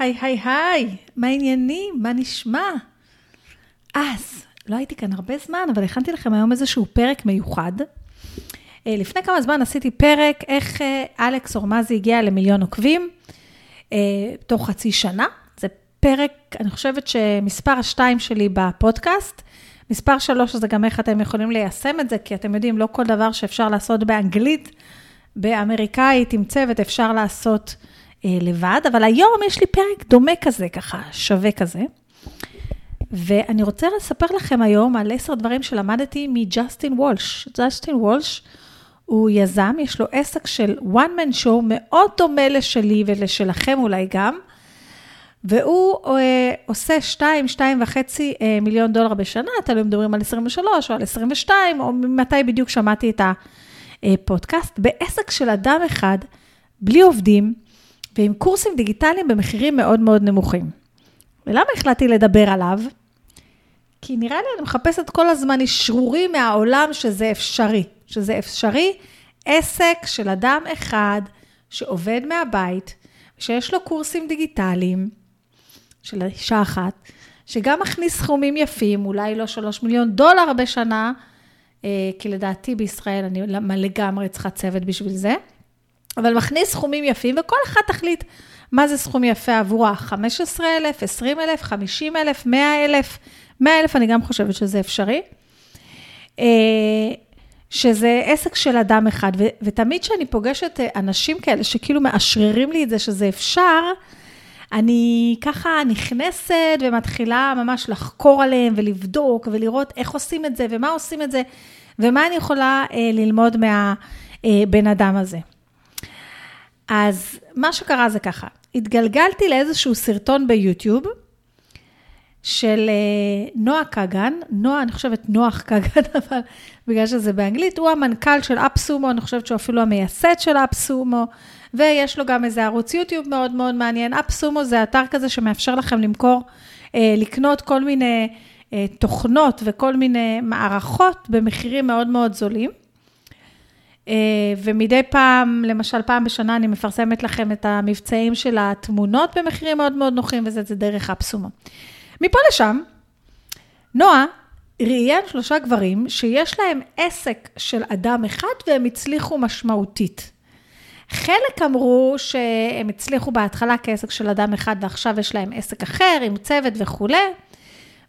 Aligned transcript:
היי, 0.00 0.16
היי, 0.20 0.40
היי, 0.44 0.96
מה 1.16 1.26
העניינים? 1.26 1.94
מה 2.02 2.12
נשמע? 2.12 2.70
אז, 3.94 4.44
לא 4.68 4.76
הייתי 4.76 4.96
כאן 4.96 5.12
הרבה 5.12 5.34
זמן, 5.38 5.68
אבל 5.74 5.84
הכנתי 5.84 6.12
לכם 6.12 6.32
היום 6.32 6.52
איזשהו 6.52 6.86
פרק 6.92 7.26
מיוחד. 7.26 7.72
אה, 8.86 8.94
לפני 8.98 9.22
כמה 9.22 9.42
זמן 9.42 9.62
עשיתי 9.62 9.90
פרק 9.90 10.44
איך 10.48 10.82
אה, 10.82 11.04
אלכס 11.20 11.56
אורמזי 11.56 11.94
הגיע 11.94 12.22
למיליון 12.22 12.60
עוקבים, 12.60 13.08
אה, 13.92 13.98
תוך 14.46 14.68
חצי 14.68 14.92
שנה. 14.92 15.26
זה 15.60 15.66
פרק, 16.00 16.32
אני 16.60 16.70
חושבת 16.70 17.06
שמספר 17.06 17.72
השתיים 17.72 18.18
שלי 18.18 18.48
בפודקאסט. 18.52 19.42
מספר 19.90 20.18
שלוש 20.18 20.56
זה 20.56 20.68
גם 20.68 20.84
איך 20.84 21.00
אתם 21.00 21.20
יכולים 21.20 21.50
ליישם 21.50 22.00
את 22.00 22.10
זה, 22.10 22.18
כי 22.18 22.34
אתם 22.34 22.54
יודעים, 22.54 22.78
לא 22.78 22.88
כל 22.92 23.04
דבר 23.04 23.32
שאפשר 23.32 23.68
לעשות 23.68 24.04
באנגלית, 24.04 24.70
באמריקאית 25.36 26.32
עם 26.32 26.44
צוות 26.44 26.80
אפשר 26.80 27.12
לעשות 27.12 27.76
לבד, 28.24 28.80
אבל 28.88 29.04
היום 29.04 29.40
יש 29.46 29.60
לי 29.60 29.66
פרק 29.66 30.08
דומה 30.08 30.32
כזה, 30.40 30.68
ככה, 30.68 31.02
שווה 31.12 31.52
כזה. 31.52 31.80
ואני 33.10 33.62
רוצה 33.62 33.86
לספר 33.96 34.26
לכם 34.36 34.62
היום 34.62 34.96
על 34.96 35.12
עשר 35.12 35.34
דברים 35.34 35.62
שלמדתי 35.62 36.28
מג'סטין 36.28 36.92
וולש. 36.92 37.48
ג'סטין 37.58 37.94
וולש 37.94 38.42
הוא 39.04 39.30
יזם, 39.30 39.76
יש 39.78 40.00
לו 40.00 40.06
עסק 40.12 40.46
של 40.46 40.76
one 40.92 41.18
man 41.18 41.44
show 41.44 41.60
מאוד 41.64 42.10
דומה 42.18 42.48
לשלי 42.48 43.04
ולשלכם 43.06 43.78
אולי 43.78 44.08
גם, 44.10 44.38
והוא 45.44 45.94
אה, 46.06 46.52
עושה 46.66 47.00
2, 47.00 47.46
2.5 47.56 47.60
אה, 48.40 48.58
מיליון 48.62 48.92
דולר 48.92 49.14
בשנה, 49.14 49.50
תלוי 49.64 49.80
אם 49.80 49.86
מדברים 49.86 50.14
על 50.14 50.20
23 50.20 50.90
או 50.90 50.96
על 50.96 51.02
22, 51.02 51.80
או 51.80 51.92
מתי 51.92 52.42
בדיוק 52.46 52.68
שמעתי 52.68 53.10
את 53.10 53.20
הפודקאסט, 54.02 54.78
בעסק 54.78 55.30
של 55.30 55.50
אדם 55.50 55.80
אחד, 55.86 56.18
בלי 56.80 57.00
עובדים, 57.00 57.54
ועם 58.18 58.34
קורסים 58.34 58.72
דיגיטליים 58.76 59.28
במחירים 59.28 59.76
מאוד 59.76 60.00
מאוד 60.00 60.22
נמוכים. 60.22 60.70
ולמה 61.46 61.66
החלטתי 61.76 62.08
לדבר 62.08 62.50
עליו? 62.50 62.78
כי 64.02 64.16
נראה 64.16 64.36
לי 64.36 64.46
אני 64.56 64.62
מחפשת 64.62 65.10
כל 65.10 65.28
הזמן 65.28 65.60
אשרורים 65.60 66.32
מהעולם 66.32 66.88
שזה 66.92 67.30
אפשרי. 67.30 67.84
שזה 68.06 68.38
אפשרי, 68.38 68.92
עסק 69.46 69.96
של 70.06 70.28
אדם 70.28 70.62
אחד 70.72 71.22
שעובד 71.70 72.20
מהבית, 72.28 72.94
שיש 73.38 73.74
לו 73.74 73.80
קורסים 73.80 74.28
דיגיטליים 74.28 75.10
של 76.02 76.22
אישה 76.22 76.62
אחת, 76.62 76.94
שגם 77.46 77.80
מכניס 77.82 78.16
סכומים 78.16 78.56
יפים, 78.56 79.06
אולי 79.06 79.34
לא 79.34 79.46
שלוש 79.46 79.82
מיליון 79.82 80.10
דולר 80.12 80.52
בשנה, 80.52 81.12
אה, 81.84 82.10
כי 82.18 82.28
לדעתי 82.28 82.74
בישראל 82.74 83.24
אני 83.24 83.42
לגמרי 83.76 84.28
צריכה 84.28 84.50
צוות 84.50 84.84
בשביל 84.84 85.12
זה, 85.12 85.34
אבל 86.16 86.34
מכניס 86.34 86.70
סכומים 86.70 87.04
יפים, 87.04 87.34
וכל 87.40 87.56
אחד 87.66 87.80
תחליט 87.86 88.24
מה 88.72 88.88
זה 88.88 88.98
סכום 88.98 89.24
יפה 89.24 89.58
עבורה, 89.58 89.94
15,000, 89.94 91.02
20,000, 91.02 91.62
50,000, 91.62 92.46
100,000, 92.46 93.18
100,000 93.60 93.96
אני 93.96 94.06
גם 94.06 94.22
חושבת 94.22 94.54
שזה 94.54 94.80
אפשרי. 94.80 95.22
אה, 96.38 96.44
שזה 97.70 98.22
עסק 98.24 98.54
של 98.54 98.76
אדם 98.76 99.06
אחד, 99.06 99.32
ו- 99.38 99.48
ותמיד 99.62 100.02
כשאני 100.02 100.26
פוגשת 100.26 100.80
אה, 100.80 100.88
אנשים 100.96 101.38
כאלה 101.40 101.64
שכאילו 101.64 102.00
מאשררים 102.00 102.72
לי 102.72 102.84
את 102.84 102.90
זה 102.90 102.98
שזה 102.98 103.28
אפשר, 103.28 103.82
אני 104.72 105.36
ככה 105.40 105.70
נכנסת 105.88 106.54
ומתחילה 106.80 107.54
ממש 107.56 107.88
לחקור 107.88 108.42
עליהם 108.42 108.72
ולבדוק 108.76 109.48
ולראות 109.52 109.92
איך 109.96 110.10
עושים 110.10 110.44
את 110.44 110.56
זה 110.56 110.66
ומה 110.70 110.88
עושים 110.88 111.22
את 111.22 111.30
זה 111.30 111.42
ומה 111.98 112.26
אני 112.26 112.34
יכולה 112.36 112.84
אה, 112.92 113.10
ללמוד 113.12 113.56
מהבן 113.56 114.86
אה, 114.86 114.92
אדם 114.92 115.16
הזה. 115.16 115.38
אז 116.90 117.40
מה 117.56 117.72
שקרה 117.72 118.08
זה 118.08 118.18
ככה, 118.18 118.46
התגלגלתי 118.74 119.48
לאיזשהו 119.48 119.94
סרטון 119.94 120.46
ביוטיוב 120.46 121.02
של 122.42 122.86
אה, 122.88 123.50
נועה 123.54 123.84
קגן, 123.84 124.32
נועה, 124.50 124.82
אני 124.82 124.92
חושבת 124.92 125.28
נוח 125.28 125.60
קגן, 125.60 126.02
אבל 126.28 126.38
בגלל 126.86 127.06
שזה 127.06 127.32
באנגלית, 127.32 127.78
הוא 127.78 127.90
המנכ"ל 127.90 128.42
של 128.42 128.58
אפסומו, 128.58 129.10
אני 129.10 129.20
חושבת 129.20 129.46
שהוא 129.46 129.56
אפילו 129.56 129.82
המייסד 129.82 130.34
של 130.38 130.56
אפסומו, 130.56 131.24
ויש 131.74 132.18
לו 132.18 132.26
גם 132.26 132.44
איזה 132.44 132.64
ערוץ 132.64 132.94
יוטיוב 132.94 133.28
מאוד 133.28 133.52
מאוד 133.52 133.74
מעניין. 133.74 134.14
אפסומו 134.14 134.64
זה 134.64 134.82
אתר 134.82 135.02
כזה 135.10 135.28
שמאפשר 135.28 135.74
לכם 135.74 136.00
למכור, 136.00 136.42
אה, 136.94 137.14
לקנות 137.16 137.60
כל 137.60 137.84
מיני 137.84 138.28
תוכנות 138.98 139.62
וכל 139.64 139.96
מיני 139.96 140.40
מערכות 140.40 141.26
במחירים 141.28 141.86
מאוד 141.86 142.08
מאוד 142.08 142.34
זולים. 142.34 142.70
אה, 144.08 144.14
ומדי 144.62 145.02
פעם, 145.10 145.64
למשל 145.66 146.02
פעם 146.02 146.24
בשנה 146.24 146.56
אני 146.56 146.66
מפרסמת 146.66 147.22
לכם 147.22 147.52
את 147.52 147.64
המבצעים 147.64 148.34
של 148.34 148.56
התמונות 148.60 149.36
במחירים 149.38 149.76
מאוד 149.76 149.92
מאוד 149.92 150.12
נוחים, 150.12 150.42
וזה 150.46 150.74
דרך 150.74 151.10
אפסומו. 151.10 151.48
מפה 152.20 152.38
לשם, 152.48 152.80
נועה 153.94 154.24
ראיין 154.82 155.24
שלושה 155.26 155.58
גברים 155.58 156.08
שיש 156.08 156.58
להם 156.58 156.80
עסק 156.96 157.48
של 157.56 157.82
אדם 157.88 158.24
אחד 158.24 158.46
והם 158.66 158.84
הצליחו 158.84 159.38
משמעותית. 159.38 160.32
חלק 161.10 161.62
אמרו 161.64 162.14
שהם 162.16 162.88
הצליחו 162.88 163.32
בהתחלה 163.32 163.78
כעסק 163.82 164.10
של 164.10 164.28
אדם 164.28 164.52
אחד 164.52 164.76
ועכשיו 164.80 165.20
יש 165.20 165.34
להם 165.34 165.52
עסק 165.54 165.82
אחר 165.82 166.18
עם 166.22 166.36
צוות 166.36 166.72
וכולי, 166.76 167.16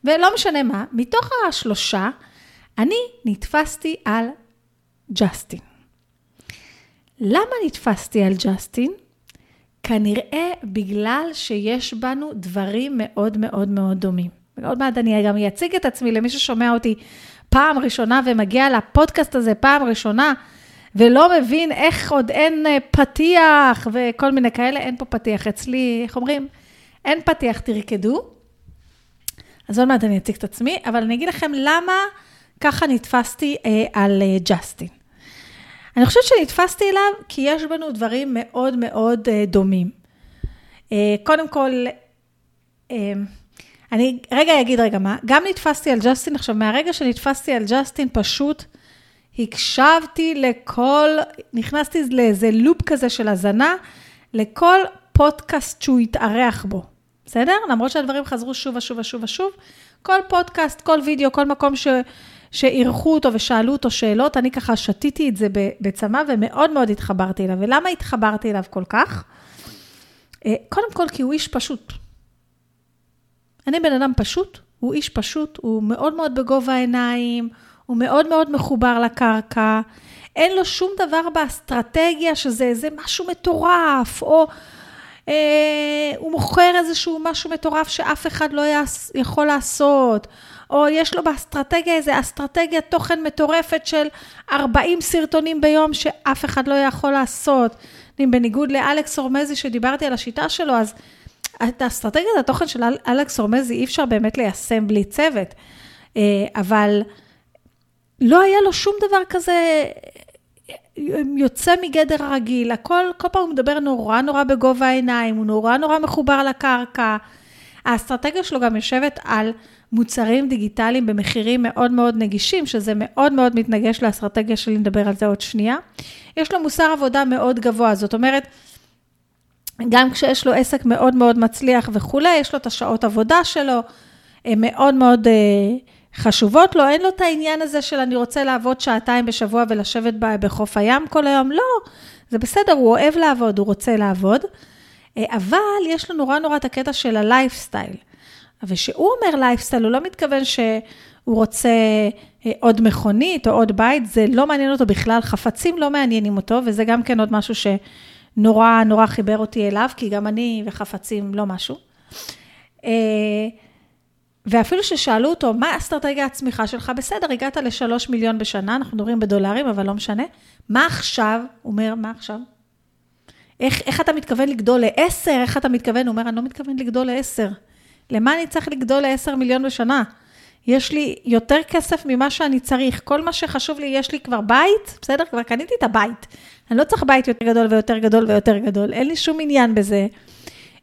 ולא 0.04 0.34
משנה 0.36 0.64
מה, 0.64 0.86
מתוך 0.92 1.30
השלושה, 1.48 2.10
אני 2.78 2.96
נתפסתי 3.26 3.96
על 4.06 4.26
ג'סטין. 5.12 5.71
למה 7.24 7.56
נתפסתי 7.66 8.24
על 8.24 8.34
ג'סטין? 8.34 8.92
כנראה 9.84 10.52
בגלל 10.64 11.30
שיש 11.34 11.94
בנו 11.94 12.32
דברים 12.34 12.94
מאוד 12.98 13.38
מאוד 13.38 13.70
מאוד 13.70 14.00
דומים. 14.00 14.30
ועוד 14.58 14.80
מעט 14.80 14.98
אני 14.98 15.24
גם 15.24 15.38
אציג 15.38 15.76
את 15.76 15.86
עצמי 15.86 16.12
למי 16.12 16.30
ששומע 16.30 16.74
אותי 16.74 16.96
פעם 17.50 17.80
ראשונה 17.80 18.22
ומגיע 18.26 18.78
לפודקאסט 18.78 19.36
הזה 19.36 19.56
פעם 19.56 19.84
ראשונה, 19.84 20.34
ולא 20.96 21.40
מבין 21.40 21.72
איך 21.72 22.12
עוד 22.12 22.32
אין 22.32 22.66
אה, 22.66 22.78
פתיח 22.92 23.88
וכל 23.94 24.32
מיני 24.32 24.52
כאלה, 24.52 24.80
אין 24.80 24.98
פה 24.98 25.06
פתיח. 25.06 25.48
אצלי, 25.48 26.02
איך 26.04 26.16
אומרים? 26.16 26.48
אין 27.06 27.20
פתיח, 27.26 27.60
תרקדו. 27.60 28.22
אז 29.70 29.80
עוד 29.80 29.88
מעט 29.88 30.04
אני 30.04 30.18
אציג 30.18 30.36
את 30.36 30.44
עצמי, 30.44 30.78
אבל 30.86 31.04
אני 31.04 31.16
אגיד 31.16 31.30
לכם 31.30 31.52
למה 31.56 31.94
ככה 32.60 32.88
נתפסתי 32.88 33.56
אה, 33.66 33.86
על 33.94 34.22
אה, 34.22 34.38
ג'סטין. 34.44 35.01
אני 35.98 36.06
חושבת 36.06 36.24
שנתפסתי 36.24 36.84
אליו 36.90 37.26
כי 37.30 37.42
יש 37.42 37.64
בנו 37.64 37.92
דברים 37.92 38.30
מאוד 38.34 38.78
מאוד 38.78 39.30
אה, 39.30 39.44
דומים. 39.48 39.92
אה, 40.92 41.16
קודם 41.24 41.48
כל, 41.48 41.72
אה, 42.92 43.14
אני 43.92 44.20
רגע 44.32 44.62
אגיד 44.62 44.80
רגע 44.80 45.00
מה, 45.00 45.18
גם 45.26 45.44
נתפסתי 45.50 45.92
על 45.92 46.00
ג'סטין, 46.00 46.36
עכשיו 46.36 46.56
מהרגע 46.56 46.94
שנתפסתי 46.94 47.52
על 47.54 47.64
ג'סטין 47.68 48.08
פשוט 48.14 48.64
הקשבתי 49.40 50.36
לכל, 50.36 51.10
נכנסתי 51.54 52.04
לאיזה 52.10 52.50
לופ 52.54 52.82
כזה 52.82 53.10
של 53.10 53.28
הזנה, 53.28 53.76
לכל 54.34 54.80
פודקאסט 55.12 55.82
שהוא 55.82 56.00
התארח 56.00 56.66
בו, 56.66 56.84
בסדר? 57.26 57.56
למרות 57.70 57.92
שהדברים 57.92 58.26
חזרו 58.26 58.54
שוב 58.54 58.76
ושוב 58.76 58.98
ושוב 58.98 59.24
ושוב, 59.24 59.52
כל 60.02 60.20
פודקאסט, 60.30 60.82
כל 60.82 61.00
וידאו, 61.06 61.32
כל 61.32 61.46
מקום 61.46 61.76
ש... 61.76 61.88
שאירחו 62.52 63.14
אותו 63.14 63.34
ושאלו 63.34 63.74
אותו 63.74 63.92
שאלות, 63.92 64.38
אני 64.38 64.52
ככה 64.52 64.76
שתיתי 64.76 65.30
את 65.30 65.38
זה 65.38 65.48
בצמא 65.82 66.22
ומאוד 66.28 66.72
מאוד 66.72 66.90
התחברתי 66.90 67.46
אליו. 67.46 67.58
ולמה 67.60 67.90
התחברתי 67.90 68.52
אליו 68.52 68.64
כל 68.70 68.84
כך? 68.90 69.24
אה, 70.46 70.56
קודם 70.70 70.92
כל, 70.94 71.06
כי 71.12 71.22
הוא 71.22 71.34
איש 71.34 71.48
פשוט. 71.48 71.94
אני 73.68 73.80
בן 73.80 73.94
אדם 73.94 74.12
פשוט, 74.18 74.60
הוא 74.80 74.94
איש 74.94 75.10
פשוט, 75.10 75.58
הוא 75.62 75.84
מאוד 75.84 76.14
מאוד 76.14 76.36
בגובה 76.36 76.74
העיניים, 76.74 77.50
הוא 77.86 77.98
מאוד 77.98 78.30
מאוד 78.30 78.52
מחובר 78.52 79.00
לקרקע, 79.00 79.82
אין 80.36 80.56
לו 80.56 80.66
שום 80.66 80.92
דבר 81.00 81.30
באסטרטגיה 81.34 82.36
שזה 82.36 82.64
איזה 82.64 82.88
משהו 83.04 83.28
מטורף, 83.28 84.22
או 84.22 84.48
אה, 85.30 86.12
הוא 86.18 86.32
מוכר 86.32 86.72
איזשהו 86.76 87.20
משהו 87.24 87.50
מטורף 87.50 87.88
שאף 87.88 88.28
אחד 88.28 88.54
לא 88.54 88.62
יעש, 88.62 89.12
יכול 89.16 89.46
לעשות, 89.46 90.28
או 90.72 90.88
יש 90.88 91.14
לו 91.14 91.24
באסטרטגיה 91.24 91.96
איזה 91.96 92.20
אסטרטגיית 92.20 92.86
תוכן 92.90 93.24
מטורפת 93.24 93.86
של 93.86 94.08
40 94.52 95.02
סרטונים 95.02 95.62
ביום 95.62 95.94
שאף 95.94 96.46
אחד 96.46 96.68
לא 96.68 96.76
יכול 96.76 97.12
לעשות. 97.12 97.76
אם 98.20 98.32
בניגוד 98.32 98.72
לאלכס 98.72 99.20
אורמזי 99.20 99.56
שדיברתי 99.56 100.06
על 100.06 100.14
השיטה 100.14 100.50
שלו, 100.50 100.74
אז 100.74 100.94
את 101.64 101.82
אסטרטגיית 101.82 102.38
התוכן 102.40 102.68
של 102.68 102.84
אלכס 103.08 103.40
אורמזי 103.40 103.74
אי 103.74 103.84
אפשר 103.84 104.06
באמת 104.06 104.38
ליישם 104.38 104.88
בלי 104.88 105.04
צוות. 105.04 105.48
אה, 106.18 106.22
אבל 106.56 107.02
לא 108.22 108.42
היה 108.42 108.58
לו 108.64 108.74
שום 108.74 108.94
דבר 109.08 109.22
כזה 109.30 109.86
יוצא 111.38 111.76
מגדר 111.82 112.24
הרגיל, 112.24 112.72
הכל, 112.72 113.06
כל 113.18 113.28
פעם 113.32 113.42
הוא 113.42 113.50
מדבר 113.50 113.80
נורא 113.80 114.22
נורא 114.22 114.44
בגובה 114.44 114.88
העיניים, 114.88 115.36
הוא 115.36 115.46
נורא 115.46 115.78
נורא 115.78 116.00
מחובר 116.00 116.44
לקרקע. 116.44 117.18
האסטרטגיה 117.86 118.44
שלו 118.44 118.60
גם 118.60 118.76
יושבת 118.76 119.20
על 119.24 119.54
מוצרים 119.92 120.50
דיגיטליים 120.50 121.06
במחירים 121.06 121.64
מאוד 121.64 121.92
מאוד 121.92 122.16
נגישים, 122.18 122.66
שזה 122.66 122.94
מאוד 122.96 123.34
מאוד 123.34 123.56
מתנגש 123.56 124.04
לאסטרטגיה 124.04 124.58
שלי, 124.58 124.78
נדבר 124.78 125.08
על 125.08 125.16
זה 125.16 125.26
עוד 125.26 125.42
שנייה. 125.42 125.76
יש 126.38 126.52
לו 126.52 126.60
מוסר 126.60 126.92
עבודה 126.94 127.26
מאוד 127.26 127.60
גבוה, 127.60 127.96
זאת 127.96 128.14
אומרת, 128.14 128.48
גם 129.90 130.12
כשיש 130.12 130.48
לו 130.48 130.54
עסק 130.54 130.86
מאוד 130.86 131.16
מאוד 131.16 131.40
מצליח 131.40 131.90
וכולי, 131.94 132.38
יש 132.38 132.54
לו 132.54 132.60
את 132.60 132.66
השעות 132.66 133.04
עבודה 133.04 133.44
שלו, 133.44 133.80
הן 134.46 134.62
מאוד 134.62 134.94
מאוד 134.94 135.28
אה, 135.28 135.34
חשובות 136.16 136.76
לו, 136.76 136.88
אין 136.88 137.02
לו 137.02 137.10
את 137.10 137.22
העניין 137.22 137.62
הזה 137.62 137.82
של 137.82 138.00
אני 138.00 138.16
רוצה 138.16 138.44
לעבוד 138.44 138.82
שעתיים 138.82 139.26
בשבוע 139.26 139.64
ולשבת 139.70 140.14
בחוף 140.20 140.78
הים 140.78 141.08
כל 141.08 141.28
היום, 141.28 141.52
לא, 141.52 141.90
זה 142.30 142.38
בסדר, 142.38 142.74
הוא 142.74 142.90
אוהב 142.90 143.18
לעבוד, 143.18 143.60
הוא 143.60 143.68
רוצה 143.68 143.96
לעבוד, 143.96 144.42
אה, 145.18 145.24
אבל 145.32 145.58
יש 145.88 146.12
לו 146.12 146.18
נורא 146.18 146.40
נורא 146.40 146.56
את 146.56 146.66
הקטע 146.66 146.94
של 146.94 147.18
הלייפסטייל. 147.18 147.96
וכשהוא 148.64 149.10
אומר 149.18 149.40
לייפסטייל, 149.40 149.84
הוא 149.84 149.92
לא 149.92 150.04
מתכוון 150.04 150.46
שהוא 150.46 150.82
רוצה 151.26 151.70
אה, 152.46 152.52
עוד 152.60 152.82
מכונית 152.82 153.48
או 153.48 153.52
עוד 153.52 153.78
בית, 153.78 154.06
זה 154.06 154.26
לא 154.30 154.48
מעניין 154.48 154.72
אותו 154.72 154.86
בכלל, 154.86 155.22
חפצים 155.22 155.78
לא 155.78 155.90
מעניינים 155.90 156.38
אותו, 156.38 156.60
וזה 156.66 156.86
גם 156.86 157.04
כן 157.04 157.20
עוד 157.20 157.32
משהו 157.32 157.54
שנורא 157.56 158.84
נורא 158.86 159.06
חיבר 159.06 159.38
אותי 159.38 159.68
אליו, 159.68 159.90
כי 159.98 160.10
גם 160.10 160.28
אני 160.28 160.64
וחפצים 160.66 161.36
לא 161.36 161.46
משהו. 161.46 161.76
אה, 162.86 162.92
ואפילו 164.46 164.84
ששאלו 164.84 165.30
אותו, 165.30 165.54
מה 165.54 165.78
אסטרטגיה 165.78 166.26
הצמיחה 166.26 166.68
שלך? 166.68 166.92
בסדר, 166.98 167.32
הגעת 167.32 167.58
לשלוש 167.58 168.10
מיליון 168.10 168.38
בשנה, 168.38 168.76
אנחנו 168.76 168.98
מדברים 168.98 169.20
בדולרים, 169.20 169.68
אבל 169.68 169.86
לא 169.86 169.94
משנה. 169.94 170.24
מה 170.70 170.86
עכשיו? 170.86 171.42
הוא 171.62 171.72
אומר, 171.72 171.96
מה 171.96 172.12
עכשיו? 172.12 172.40
איך, 173.60 173.82
איך 173.86 174.02
אתה 174.02 174.14
מתכוון 174.14 174.50
לגדול 174.50 174.80
לעשר? 174.80 175.40
איך 175.42 175.58
אתה 175.58 175.70
מתכוון? 175.70 176.08
הוא 176.08 176.12
אומר, 176.12 176.30
אני 176.30 176.36
לא 176.36 176.42
מתכוון 176.42 176.76
לגדול 176.80 177.06
לעשר. 177.08 177.48
למה 178.12 178.36
אני 178.36 178.48
צריך 178.48 178.68
לגדול 178.68 179.02
לעשר 179.02 179.36
מיליון 179.36 179.64
בשנה? 179.64 180.04
יש 180.68 180.92
לי 180.92 181.16
יותר 181.26 181.60
כסף 181.68 182.06
ממה 182.06 182.30
שאני 182.30 182.60
צריך. 182.60 183.02
כל 183.04 183.22
מה 183.22 183.34
שחשוב 183.34 183.80
לי, 183.80 183.86
יש 183.86 184.12
לי 184.12 184.20
כבר 184.20 184.42
בית, 184.42 185.00
בסדר? 185.02 185.24
כבר 185.30 185.44
קניתי 185.44 185.74
את 185.78 185.84
הבית. 185.84 186.28
אני 186.72 186.78
לא 186.80 186.84
צריך 186.84 187.04
בית 187.04 187.28
יותר 187.28 187.46
גדול 187.46 187.68
ויותר 187.70 187.98
גדול 187.98 188.26
ויותר 188.28 188.58
גדול. 188.58 188.94
אין 188.94 189.08
לי 189.08 189.16
שום 189.16 189.38
עניין 189.42 189.76
בזה. 189.76 190.08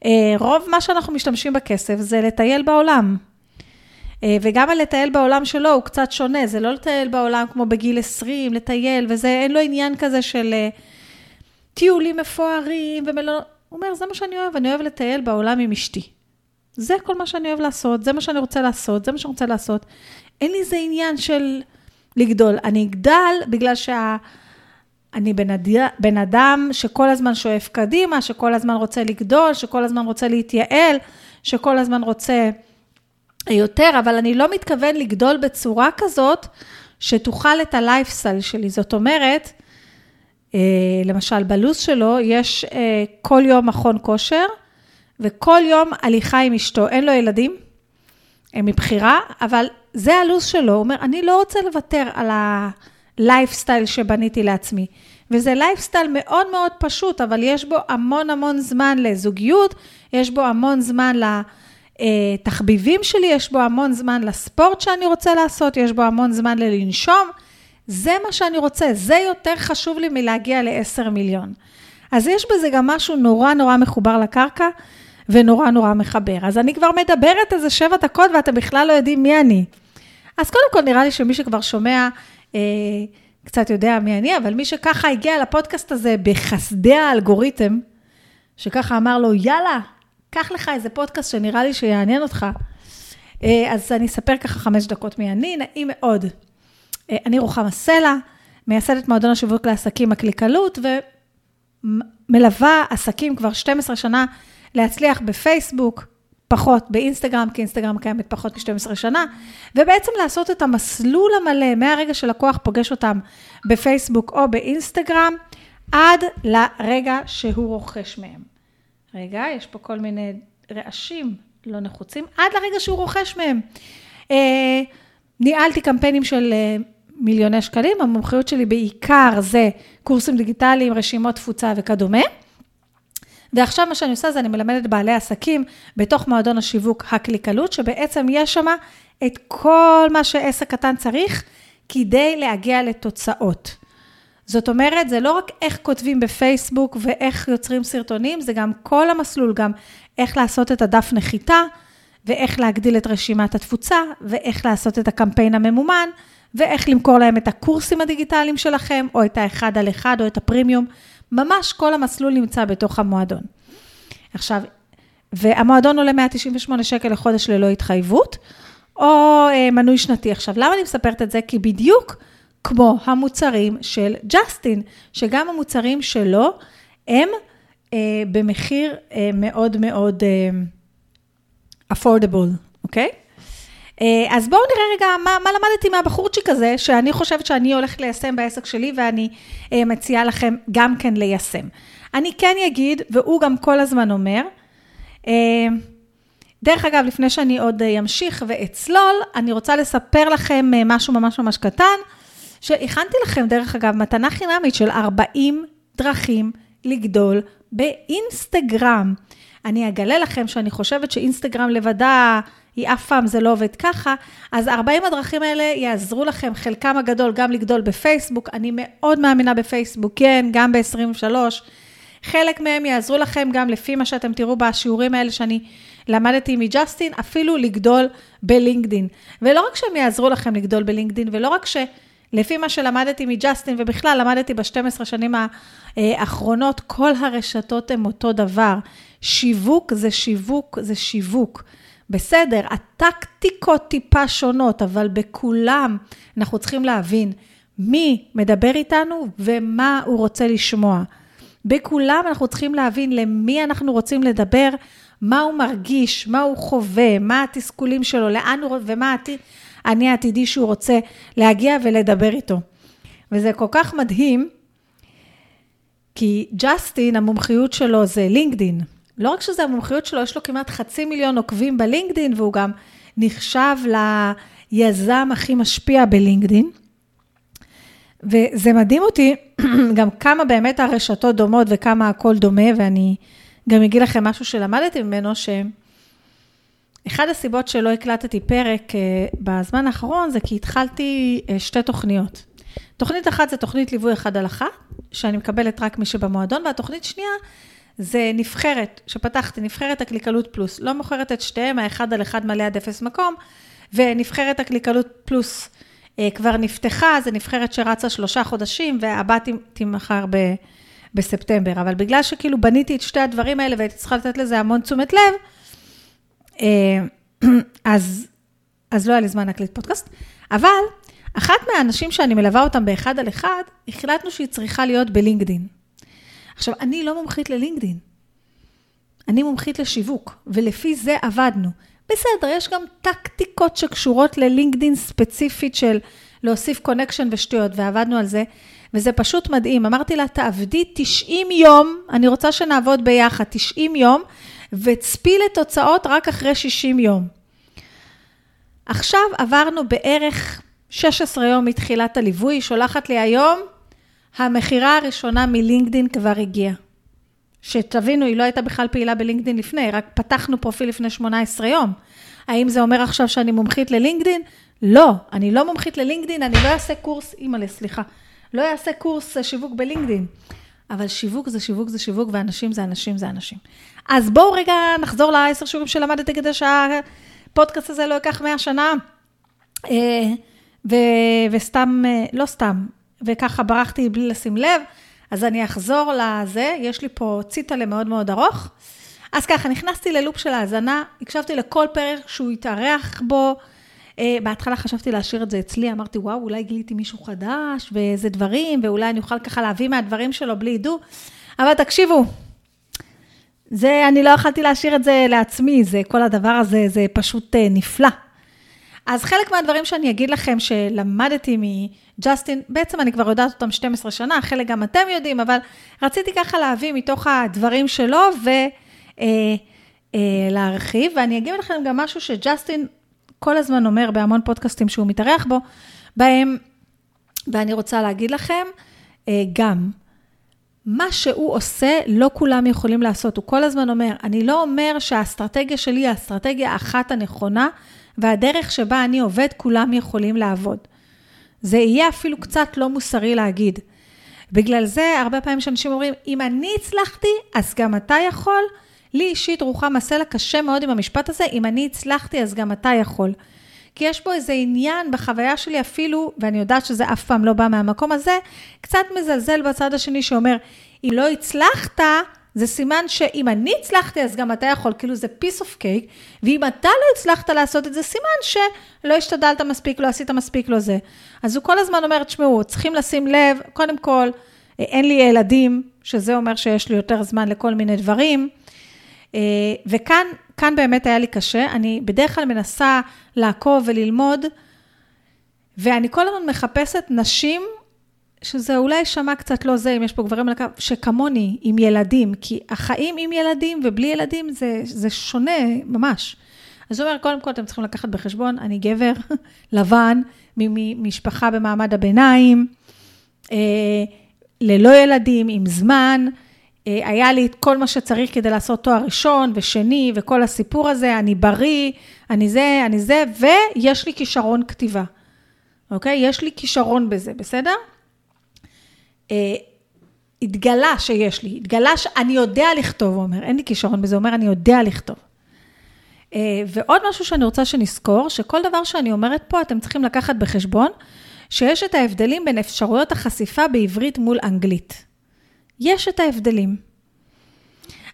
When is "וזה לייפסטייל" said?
55.31-56.07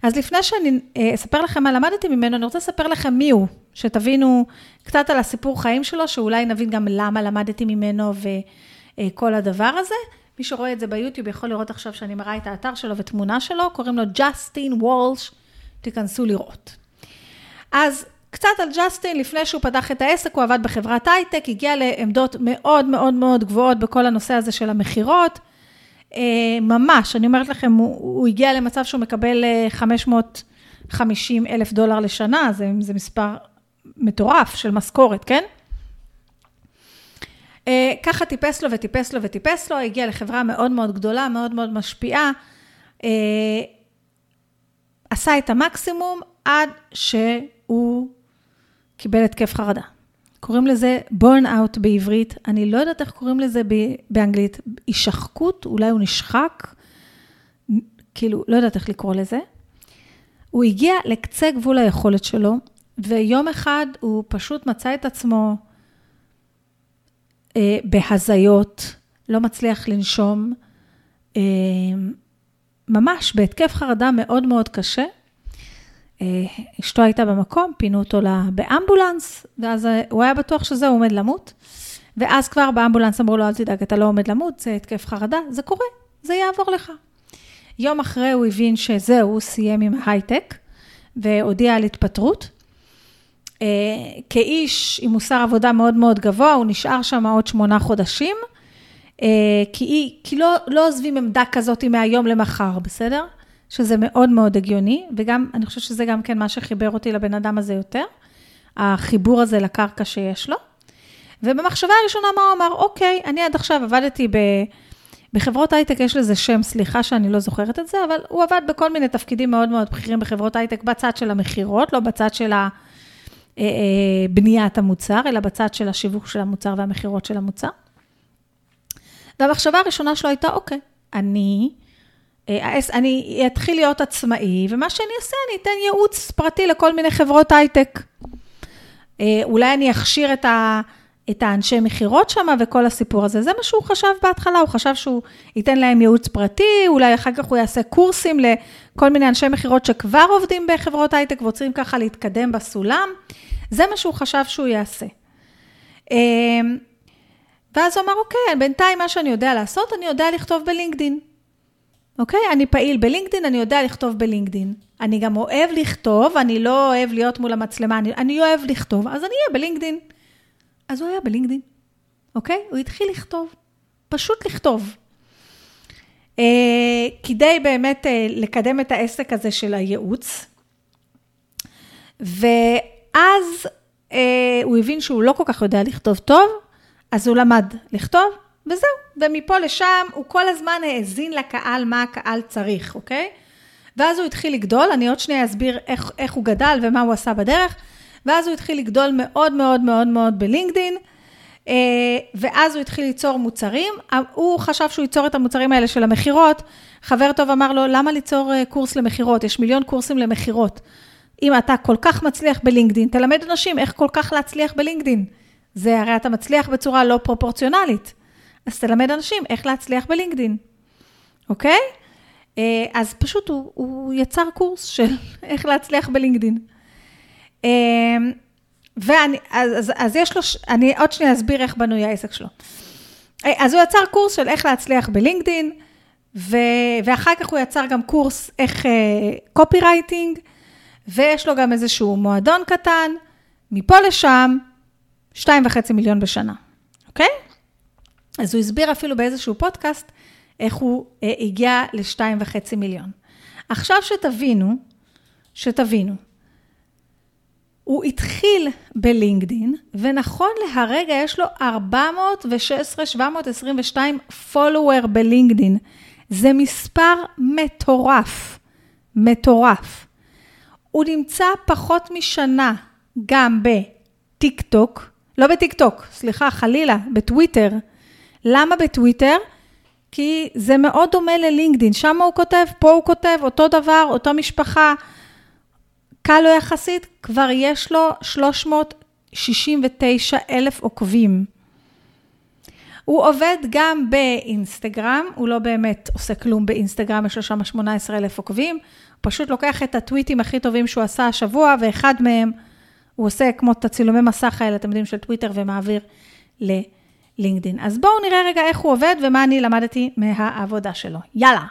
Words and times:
אז 0.02 0.16
לפני 0.16 0.42
שאני 0.42 0.80
אה, 0.96 1.14
אספר 1.14 1.42
לכם 1.42 1.62
מה 1.62 1.72
למדתי 1.72 2.08
ממנו, 2.08 2.36
אני 2.36 2.44
רוצה 2.44 2.58
לספר 2.58 2.86
לכם 2.86 3.14
מי 3.14 3.30
הוא, 3.30 3.46
שתבינו 3.74 4.46
קצת 4.82 5.10
על 5.10 5.18
הסיפור 5.18 5.62
חיים 5.62 5.84
שלו, 5.84 6.08
שאולי 6.08 6.44
נבין 6.44 6.70
גם 6.70 6.86
למה 6.90 7.22
למדתי 7.22 7.64
ממנו 7.64 8.12
וכל 8.98 9.34
הדבר 9.34 9.72
הזה. 9.78 9.94
מי 10.38 10.44
שרואה 10.44 10.72
את 10.72 10.80
זה 10.80 10.86
ביוטיוב 10.86 11.28
יכול 11.28 11.48
לראות 11.48 11.70
עכשיו 11.70 11.94
שאני 11.94 12.14
מראה 12.14 12.36
את 12.36 12.46
האתר 12.46 12.74
שלו 12.74 12.96
ותמונה 12.96 13.40
שלו, 13.40 13.70
קוראים 13.72 13.96
לו 13.96 14.02
ג'סטין 14.12 14.72
וולש, 14.82 15.30
תיכנסו 15.80 16.24
לראות. 16.24 16.76
אז 17.72 18.06
קצת 18.30 18.48
על 18.58 18.68
ג'סטין, 18.76 19.18
לפני 19.18 19.46
שהוא 19.46 19.62
פתח 19.62 19.90
את 19.90 20.02
העסק, 20.02 20.34
הוא 20.34 20.44
עבד 20.44 20.58
בחברת 20.62 21.08
הייטק, 21.08 21.48
הגיע 21.48 21.76
לעמדות 21.76 22.36
מאוד 22.40 22.84
מאוד 22.84 23.14
מאוד 23.14 23.44
גבוהות 23.44 23.78
בכל 23.78 24.06
הנושא 24.06 24.34
הזה 24.34 24.52
של 24.52 24.70
המכירות. 24.70 25.38
אה, 26.14 26.58
ממש, 26.60 27.16
אני 27.16 27.26
אומרת 27.26 27.48
לכם, 27.48 27.72
הוא, 27.72 27.96
הוא 27.96 28.28
הגיע 28.28 28.52
למצב 28.52 28.84
שהוא 28.84 29.00
מקבל 29.00 29.44
550 29.68 31.46
אה, 31.46 31.54
אלף 31.54 31.72
דולר 31.72 32.00
לשנה, 32.00 32.52
זה, 32.52 32.70
זה 32.80 32.94
מספר 32.94 33.36
מטורף 33.96 34.54
של 34.54 34.70
משכורת, 34.70 35.24
כן? 35.24 35.42
אה, 37.68 37.92
ככה 38.02 38.24
טיפס 38.24 38.62
לו 38.62 38.70
וטיפס 38.70 39.12
לו 39.12 39.22
וטיפס 39.22 39.70
לו, 39.70 39.78
הגיע 39.78 40.06
לחברה 40.06 40.42
מאוד 40.42 40.70
מאוד 40.70 40.94
גדולה, 40.94 41.28
מאוד 41.28 41.54
מאוד 41.54 41.72
משפיעה, 41.72 42.30
עשה 45.10 45.38
את 45.38 45.50
המקסימום 45.50 46.20
עד 46.44 46.68
שהוא 46.92 48.08
קיבל 48.96 49.24
התקף 49.24 49.54
חרדה. 49.54 49.82
קוראים 50.40 50.66
לזה 50.66 50.98
burn 51.22 51.44
out 51.44 51.80
בעברית, 51.80 52.34
אני 52.46 52.70
לא 52.70 52.78
יודעת 52.78 53.00
איך 53.00 53.10
קוראים 53.10 53.40
לזה 53.40 53.62
באנגלית, 54.10 54.60
הישחקות, 54.86 55.66
אולי 55.66 55.88
הוא 55.88 56.00
נשחק, 56.00 56.74
כאילו, 58.14 58.44
לא 58.48 58.56
יודעת 58.56 58.74
איך 58.74 58.88
לקרוא 58.88 59.14
לזה. 59.14 59.38
הוא 60.50 60.64
הגיע 60.64 60.94
לקצה 61.04 61.50
גבול 61.50 61.78
היכולת 61.78 62.24
שלו, 62.24 62.54
ויום 62.98 63.48
אחד 63.48 63.86
הוא 64.00 64.24
פשוט 64.28 64.66
מצא 64.66 64.94
את 64.94 65.04
עצמו 65.04 65.56
אה, 67.56 67.78
בהזיות, 67.84 68.94
לא 69.28 69.40
מצליח 69.40 69.88
לנשום, 69.88 70.52
אה, 71.36 71.42
ממש 72.88 73.36
בהתקף 73.36 73.74
חרדה 73.74 74.10
מאוד 74.10 74.46
מאוד 74.46 74.68
קשה. 74.68 75.04
אה, 76.22 76.44
אשתו 76.80 77.02
הייתה 77.02 77.24
במקום, 77.24 77.72
פינו 77.76 77.98
אותו 77.98 78.20
באמבולנס, 78.52 79.46
ואז 79.58 79.86
אה, 79.86 80.02
הוא 80.10 80.22
היה 80.22 80.34
בטוח 80.34 80.64
שזה 80.64 80.88
עומד 80.88 81.12
למות. 81.12 81.52
ואז 82.16 82.48
כבר 82.48 82.70
באמבולנס 82.70 83.20
אמרו 83.20 83.36
לו, 83.36 83.48
אל 83.48 83.54
תדאג, 83.54 83.82
אתה 83.82 83.96
לא 83.96 84.04
עומד 84.04 84.28
למות, 84.28 84.60
זה 84.60 84.74
התקף 84.74 85.06
חרדה, 85.06 85.38
זה 85.50 85.62
קורה, 85.62 85.86
זה 86.22 86.34
יעבור 86.34 86.74
לך. 86.74 86.92
יום 87.78 88.00
אחרי 88.00 88.30
הוא 88.30 88.46
הבין 88.46 88.76
שזהו, 88.76 89.30
הוא 89.30 89.40
סיים 89.40 89.80
עם 89.80 89.94
ההייטק, 90.04 90.54
והודיע 91.16 91.74
על 91.74 91.84
התפטרות. 91.84 92.48
אה, 93.62 93.66
כאיש 94.30 95.00
עם 95.02 95.10
מוסר 95.10 95.34
עבודה 95.34 95.72
מאוד 95.72 95.94
מאוד 95.94 96.20
גבוה, 96.20 96.52
הוא 96.52 96.66
נשאר 96.66 97.02
שם 97.02 97.26
עוד 97.26 97.46
שמונה 97.46 97.78
חודשים, 97.78 98.36
כי, 99.72 100.16
כי 100.24 100.36
לא, 100.36 100.54
לא 100.66 100.88
עוזבים 100.88 101.16
עמדה 101.16 101.42
כזאת 101.52 101.84
מהיום 101.84 102.26
למחר, 102.26 102.78
בסדר? 102.78 103.24
שזה 103.68 103.96
מאוד 103.98 104.30
מאוד 104.30 104.56
הגיוני, 104.56 105.06
וגם, 105.16 105.50
אני 105.54 105.66
חושבת 105.66 105.82
שזה 105.82 106.04
גם 106.04 106.22
כן 106.22 106.38
מה 106.38 106.48
שחיבר 106.48 106.90
אותי 106.90 107.12
לבן 107.12 107.34
אדם 107.34 107.58
הזה 107.58 107.74
יותר, 107.74 108.04
החיבור 108.76 109.40
הזה 109.40 109.58
לקרקע 109.58 110.04
שיש 110.04 110.48
לו. 110.48 110.56
ובמחשבה 111.42 111.92
הראשונה, 112.02 112.26
מה 112.36 112.42
הוא 112.42 112.52
אמר? 112.56 112.74
אוקיי, 112.74 113.20
אני 113.24 113.40
עד 113.40 113.54
עכשיו 113.54 113.84
עבדתי 113.84 114.28
ב... 114.28 114.36
בחברות 115.32 115.72
הייטק 115.72 116.00
יש 116.00 116.16
לזה 116.16 116.34
שם, 116.36 116.62
סליחה 116.62 117.02
שאני 117.02 117.28
לא 117.28 117.38
זוכרת 117.38 117.78
את 117.78 117.88
זה, 117.88 117.98
אבל 118.08 118.16
הוא 118.28 118.42
עבד 118.42 118.62
בכל 118.68 118.92
מיני 118.92 119.08
תפקידים 119.08 119.50
מאוד 119.50 119.68
מאוד 119.68 119.88
בכירים 119.90 120.20
בחברות 120.20 120.56
הייטק, 120.56 120.82
בצד 120.82 121.16
של 121.16 121.30
המכירות, 121.30 121.92
לא 121.92 122.00
בצד 122.00 122.34
של 122.34 122.52
אה, 122.52 122.58
אה, 122.58 122.68
בניית 124.30 124.78
המוצר, 124.78 125.20
אלא 125.26 125.40
בצד 125.40 125.74
של 125.74 125.88
השיווק 125.88 126.26
של 126.26 126.38
המוצר 126.38 126.74
והמכירות 126.76 127.24
של 127.24 127.36
המוצר. 127.36 127.68
והמחשבה 129.40 129.78
הראשונה 129.78 130.16
שלו 130.16 130.30
הייתה, 130.30 130.48
אוקיי, 130.48 130.80
אני 131.14 131.70
אה, 132.48 132.78
אני 132.92 133.42
אתחיל 133.46 133.76
להיות 133.76 134.00
עצמאי, 134.00 134.66
ומה 134.70 134.90
שאני 134.90 135.08
אעשה, 135.20 135.36
אני 135.48 135.62
אתן 135.62 135.70
ייעוץ 135.84 136.30
פרטי 136.30 136.66
לכל 136.66 136.94
מיני 136.94 137.10
חברות 137.10 137.52
הייטק. 137.52 138.00
אה, 139.20 139.40
אולי 139.44 139.74
אני 139.74 139.90
אכשיר 139.90 140.32
את, 140.32 140.44
ה, 140.44 140.80
את 141.30 141.42
האנשי 141.42 141.80
מכירות 141.80 142.30
שם 142.30 142.46
וכל 142.60 142.86
הסיפור 142.86 143.24
הזה. 143.24 143.42
זה 143.42 143.50
מה 143.56 143.62
שהוא 143.62 143.82
חשב 143.82 144.08
בהתחלה, 144.22 144.58
הוא 144.58 144.68
חשב 144.68 144.94
שהוא 144.94 145.22
ייתן 145.56 145.78
להם 145.78 146.00
ייעוץ 146.00 146.28
פרטי, 146.28 146.88
אולי 146.88 147.14
אחר 147.14 147.30
כך 147.36 147.44
הוא 147.44 147.58
יעשה 147.58 147.82
קורסים 147.82 148.40
לכל 148.40 149.10
מיני 149.10 149.28
אנשי 149.28 149.48
מכירות 149.48 149.84
שכבר 149.84 150.26
עובדים 150.30 150.66
בחברות 150.74 151.14
הייטק 151.14 151.42
ורוצים 151.42 151.72
ככה 151.72 151.98
להתקדם 151.98 152.52
בסולם. 152.52 153.08
זה 153.70 153.84
מה 153.90 153.96
שהוא 153.96 154.14
חשב 154.14 154.42
שהוא 154.48 154.66
יעשה. 154.66 155.06
אה, 156.12 156.60
ואז 157.76 157.96
הוא 157.96 158.04
אמר, 158.04 158.12
אוקיי, 158.24 158.58
בינתיים 158.58 158.98
מה 158.98 159.08
שאני 159.08 159.30
יודע 159.30 159.54
לעשות, 159.54 159.92
אני 159.98 160.06
יודע 160.06 160.24
לכתוב 160.34 160.62
בלינקדין. 160.66 161.18
אוקיי? 162.18 162.40
אני 162.52 162.66
פעיל 162.66 162.96
בלינקדין, 162.96 163.44
אני 163.44 163.58
יודע 163.58 163.82
לכתוב 163.82 164.18
בלינקדין. 164.18 164.74
אני 165.00 165.18
גם 165.18 165.36
אוהב 165.36 165.70
לכתוב, 165.72 166.36
אני 166.36 166.58
לא 166.58 166.88
אוהב 166.88 167.12
להיות 167.12 167.38
מול 167.38 167.52
המצלמה, 167.52 167.98
אני, 167.98 168.14
אני 168.14 168.40
אוהב 168.40 168.60
לכתוב, 168.68 169.08
אז 169.08 169.24
אני 169.24 169.34
אהיה 169.34 169.52
בלינקדין. 169.52 169.98
אז 170.94 171.00
הוא 171.00 171.08
היה 171.08 171.20
בלינקדין, 171.20 171.60
אוקיי? 172.34 172.62
הוא 172.70 172.78
התחיל 172.78 173.06
לכתוב, 173.10 173.54
פשוט 174.08 174.46
לכתוב. 174.46 174.96
אה, 176.38 176.44
כדי 177.22 177.60
באמת 177.62 178.06
אה, 178.06 178.26
לקדם 178.30 178.80
את 178.80 178.92
העסק 178.92 179.32
הזה 179.32 179.50
של 179.50 179.74
הייעוץ. 179.74 180.46
ואז 182.20 183.66
אה, 184.12 184.60
הוא 184.64 184.76
הבין 184.76 185.00
שהוא 185.00 185.22
לא 185.22 185.32
כל 185.32 185.42
כך 185.46 185.62
יודע 185.62 185.82
לכתוב 185.82 186.18
טוב, 186.18 186.50
אז 187.10 187.28
הוא 187.28 187.36
למד 187.36 187.64
לכתוב, 187.92 188.34
וזהו. 188.66 188.88
ומפה 189.16 189.58
לשם 189.58 190.06
הוא 190.14 190.24
כל 190.28 190.48
הזמן 190.48 190.80
האזין 190.86 191.32
לקהל 191.32 191.84
מה 191.84 192.02
הקהל 192.02 192.40
צריך, 192.48 192.94
אוקיי? 192.94 193.30
ואז 193.96 194.18
הוא 194.18 194.26
התחיל 194.26 194.54
לגדול, 194.54 194.88
אני 194.92 195.08
עוד 195.08 195.20
שנייה 195.20 195.44
אסביר 195.44 195.78
איך, 195.86 196.10
איך 196.18 196.32
הוא 196.32 196.44
גדל 196.44 196.78
ומה 196.82 197.00
הוא 197.00 197.12
עשה 197.12 197.34
בדרך, 197.34 197.76
ואז 198.26 198.46
הוא 198.46 198.54
התחיל 198.54 198.78
לגדול 198.78 199.10
מאוד 199.12 199.52
מאוד 199.52 199.80
מאוד 199.80 200.08
מאוד 200.08 200.38
בלינקדין, 200.38 200.94
אה, 201.68 201.74
ואז 202.34 202.74
הוא 202.74 202.80
התחיל 202.80 203.04
ליצור 203.04 203.38
מוצרים, 203.38 203.94
הוא 204.34 204.58
חשב 204.58 204.88
שהוא 204.88 205.02
ייצור 205.02 205.26
את 205.26 205.34
המוצרים 205.34 205.72
האלה 205.72 205.86
של 205.86 206.02
המכירות, 206.02 206.62
חבר 207.02 207.32
טוב 207.32 207.50
אמר 207.50 207.72
לו, 207.72 207.86
למה 207.86 208.12
ליצור 208.12 208.52
אה, 208.54 208.64
קורס 208.64 208.96
למכירות? 208.96 209.44
יש 209.44 209.58
מיליון 209.58 209.82
קורסים 209.82 210.18
למכירות. 210.18 210.80
אם 211.42 211.58
אתה 211.58 211.76
כל 211.76 211.96
כך 212.00 212.22
מצליח 212.22 212.60
בלינקדין, 212.62 213.08
תלמד 213.08 213.44
אנשים 213.50 213.78
איך 213.78 213.92
כל 213.96 214.08
כך 214.12 214.32
להצליח 214.32 214.74
בלינקדין. 214.76 215.24
זה 215.74 216.00
הרי 216.00 216.16
אתה 216.16 216.28
מצליח 216.28 216.68
בצורה 216.68 217.04
לא 217.04 217.20
פרופורציונלית. 217.22 218.14
אז 218.66 218.78
תלמד 218.78 219.10
אנשים 219.10 219.44
איך 219.50 219.66
להצליח 219.66 220.06
בלינקדין, 220.06 220.56
אוקיי? 221.48 221.78
אה, 222.58 222.84
אז 222.94 223.14
פשוט 223.14 223.48
הוא, 223.48 223.70
הוא 223.74 224.12
יצר 224.14 224.44
קורס 224.54 224.84
של 224.84 225.08
איך 225.42 225.66
להצליח 225.66 226.08
בלינקדין. 226.08 226.58
אה, 227.64 227.70
ואני, 228.96 229.38
אז, 229.50 229.70
אז, 229.78 229.92
אז 229.96 230.16
יש 230.16 230.36
לו, 230.36 230.42
אני 230.68 230.94
עוד 230.98 231.12
שנייה 231.12 231.32
אסביר 231.32 231.62
איך 231.62 231.76
בנוי 231.76 232.04
העסק 232.04 232.32
שלו. 232.32 232.48
אה, 233.46 233.52
אז 233.58 233.74
הוא 233.74 233.82
יצר 233.82 233.98
קורס 234.10 234.36
של 234.36 234.48
איך 234.48 234.66
להצליח 234.66 235.08
בלינקדין, 235.08 235.72
ו, 236.36 236.56
ואחר 237.04 237.32
כך 237.40 237.48
הוא 237.48 237.58
יצר 237.58 237.86
גם 237.86 238.02
קורס 238.02 238.50
איך 238.58 238.86
קופי 239.52 239.80
רייטינג, 239.80 240.38
ויש 241.08 241.48
לו 241.48 241.56
גם 241.56 241.72
איזשהו 241.72 242.16
מועדון 242.16 242.62
קטן, 242.66 243.10
מפה 243.70 244.00
לשם, 244.00 244.58
שתיים 245.34 245.66
וחצי 245.66 245.92
מיליון 245.92 246.20
בשנה, 246.20 246.54
אוקיי? 247.08 247.28
אז 248.38 248.54
הוא 248.54 248.60
הסביר 248.60 248.92
אפילו 248.92 249.16
באיזשהו 249.16 249.54
פודקאסט 249.54 250.12
איך 250.60 250.74
הוא 250.74 251.06
אה, 251.22 251.32
הגיע 251.40 251.82
לשתיים 251.92 252.38
וחצי 252.40 252.76
מיליון. 252.76 253.10
עכשיו 253.68 253.96
שתבינו, 254.02 254.76
שתבינו, 255.54 256.14
הוא 257.84 258.04
התחיל 258.04 258.68
בלינקדין, 258.94 259.74
ונכון 259.94 260.50
להרגע 260.66 261.14
יש 261.14 261.38
לו 261.38 261.44
416,722 261.62 264.18
פולוור 264.52 265.06
בלינקדין. 265.06 265.78
זה 266.30 266.52
מספר 266.52 267.14
מטורף, 267.38 268.58
מטורף. 269.16 270.06
הוא 270.90 271.04
נמצא 271.04 271.44
פחות 271.66 272.10
משנה 272.10 272.74
גם 273.26 273.62
בטיק 273.62 274.60
טוק, 274.60 275.10
לא 275.38 275.46
בטיק 275.46 275.72
טוק, 275.72 276.06
סליחה, 276.12 276.50
חלילה, 276.50 276.96
בטוויטר. 277.12 277.68
למה 278.44 278.76
בטוויטר? 278.76 279.36
כי 280.12 280.48
זה 280.54 280.76
מאוד 280.76 281.08
דומה 281.12 281.38
ללינקדין, 281.38 281.92
שם 281.92 282.22
הוא 282.22 282.32
כותב, 282.32 282.64
פה 282.78 282.90
הוא 282.90 283.04
כותב, 283.04 283.38
אותו 283.42 283.68
דבר, 283.68 284.06
אותו 284.10 284.34
משפחה. 284.34 284.94
קל 286.26 286.40
לו 286.40 286.48
יחסית, 286.48 287.06
כבר 287.22 287.48
יש 287.52 287.92
לו 287.92 288.08
369 288.22 290.38
אלף 290.50 290.80
עוקבים. 290.80 291.44
הוא 293.04 293.26
עובד 293.26 293.56
גם 293.70 294.10
באינסטגרם, 294.10 295.24
הוא 295.34 295.48
לא 295.48 295.58
באמת 295.58 296.10
עושה 296.12 296.34
כלום 296.34 296.66
באינסטגרם, 296.66 297.26
יש 297.26 297.36
לו 297.36 297.42
שם 297.42 297.64
18 297.64 298.16
אלף 298.16 298.38
עוקבים, 298.38 298.74
הוא 298.74 298.82
פשוט 299.20 299.50
לוקח 299.50 299.82
את 299.82 299.94
הטוויטים 299.94 300.40
הכי 300.40 300.60
טובים 300.60 300.86
שהוא 300.86 301.04
עשה 301.04 301.26
השבוע, 301.26 301.74
ואחד 301.80 302.14
מהם 302.20 302.52
הוא 303.16 303.26
עושה 303.26 303.52
כמו 303.52 303.72
את 303.72 303.84
הצילומי 303.84 304.20
מסך 304.20 304.62
האלה, 304.62 304.76
אתם 304.76 304.88
יודעים, 304.88 305.06
של 305.06 305.18
טוויטר, 305.18 305.50
ומעביר 305.54 306.00
ללינקדין. 306.60 307.78
אז 307.80 307.98
בואו 307.98 308.12
נראה 308.26 308.42
רגע 308.46 308.62
איך 308.62 308.78
הוא 308.78 308.92
עובד 308.92 309.16
ומה 309.22 309.44
אני 309.44 309.60
למדתי 309.60 310.10
מהעבודה 310.16 310.94
שלו. 310.94 311.18
יאללה. 311.34 311.64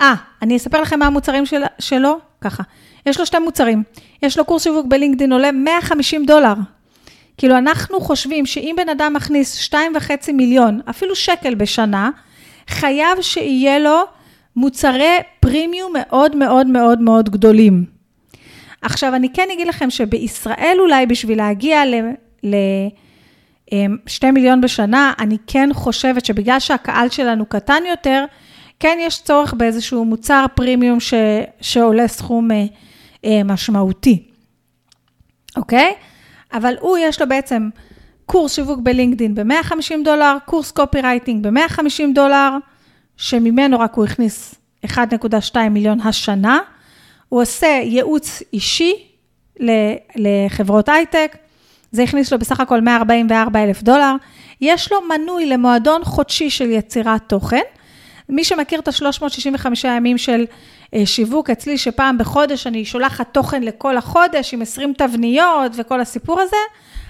אה, 0.00 0.14
אני 0.42 0.56
אספר 0.56 0.82
לכם 0.82 0.98
מה 0.98 1.06
המוצרים 1.06 1.46
של, 1.46 1.62
שלו, 1.78 2.18
ככה. 2.40 2.62
יש 3.06 3.20
לו 3.20 3.26
שתי 3.26 3.38
מוצרים. 3.38 3.82
יש 4.22 4.38
לו 4.38 4.44
קורס 4.44 4.62
שיווק 4.62 4.86
בלינקדין, 4.86 5.32
עולה 5.32 5.52
150 5.52 6.26
דולר. 6.26 6.54
כאילו, 7.36 7.58
אנחנו 7.58 8.00
חושבים 8.00 8.46
שאם 8.46 8.74
בן 8.76 8.88
אדם 8.88 9.12
מכניס 9.16 9.68
2.5 9.68 10.32
מיליון, 10.32 10.80
אפילו 10.90 11.14
שקל 11.14 11.54
בשנה, 11.54 12.10
חייב 12.68 13.20
שיהיה 13.20 13.78
לו 13.78 14.00
מוצרי 14.56 15.16
פרימיום 15.40 15.92
מאוד 15.98 16.36
מאוד 16.36 16.66
מאוד 16.66 17.00
מאוד 17.00 17.30
גדולים. 17.30 17.84
עכשיו, 18.82 19.14
אני 19.14 19.32
כן 19.32 19.48
אגיד 19.52 19.66
לכם 19.66 19.90
שבישראל 19.90 20.76
אולי, 20.80 21.06
בשביל 21.06 21.38
להגיע 21.38 21.86
ל... 21.86 21.94
ל 22.44 22.54
2 24.06 24.30
אמ, 24.30 24.34
מיליון 24.34 24.60
בשנה, 24.60 25.12
אני 25.18 25.36
כן 25.46 25.68
חושבת 25.72 26.24
שבגלל 26.24 26.60
שהקהל 26.60 27.08
שלנו 27.08 27.46
קטן 27.46 27.82
יותר, 27.90 28.24
כן 28.80 28.98
יש 29.00 29.22
צורך 29.22 29.54
באיזשהו 29.54 30.04
מוצר 30.04 30.46
פרימיום 30.54 31.00
ש, 31.00 31.14
שעולה 31.60 32.08
סכום 32.08 32.50
אה, 32.50 32.64
משמעותי, 33.44 34.22
אוקיי? 35.56 35.94
אבל 36.52 36.74
הוא, 36.80 36.98
יש 36.98 37.20
לו 37.20 37.28
בעצם 37.28 37.68
קורס 38.26 38.54
שיווק 38.54 38.80
בלינקדין 38.82 39.34
ב-150 39.34 40.04
דולר, 40.04 40.36
קורס 40.44 40.70
copywriting 40.70 41.46
ב-150 41.46 42.14
דולר, 42.14 42.50
שממנו 43.16 43.80
רק 43.80 43.94
הוא 43.94 44.04
הכניס 44.04 44.54
1.2 44.86 45.56
מיליון 45.70 46.00
השנה. 46.00 46.58
הוא 47.28 47.42
עושה 47.42 47.80
ייעוץ 47.82 48.42
אישי 48.52 48.92
לחברות 50.16 50.88
הייטק, 50.88 51.36
זה 51.92 52.02
הכניס 52.02 52.32
לו 52.32 52.38
בסך 52.38 52.60
הכל 52.60 52.80
144 52.80 53.64
אלף 53.64 53.82
דולר. 53.82 54.14
יש 54.60 54.92
לו 54.92 54.98
מנוי 55.08 55.46
למועדון 55.46 56.04
חודשי 56.04 56.50
של 56.50 56.70
יצירת 56.70 57.22
תוכן. 57.26 57.62
מי 58.28 58.44
שמכיר 58.44 58.80
את 58.80 58.88
ה-365 58.88 59.66
ימים 59.84 60.18
של 60.18 60.40
אה, 60.40 60.46
שיווק 61.04 61.50
אצלי, 61.50 61.78
שפעם 61.78 62.18
בחודש 62.18 62.66
אני 62.66 62.84
שולחת 62.84 63.34
תוכן 63.34 63.62
לכל 63.62 63.96
החודש 63.96 64.54
עם 64.54 64.62
20 64.62 64.92
תבניות 64.92 65.72
וכל 65.76 66.00
הסיפור 66.00 66.40
הזה, 66.40 66.56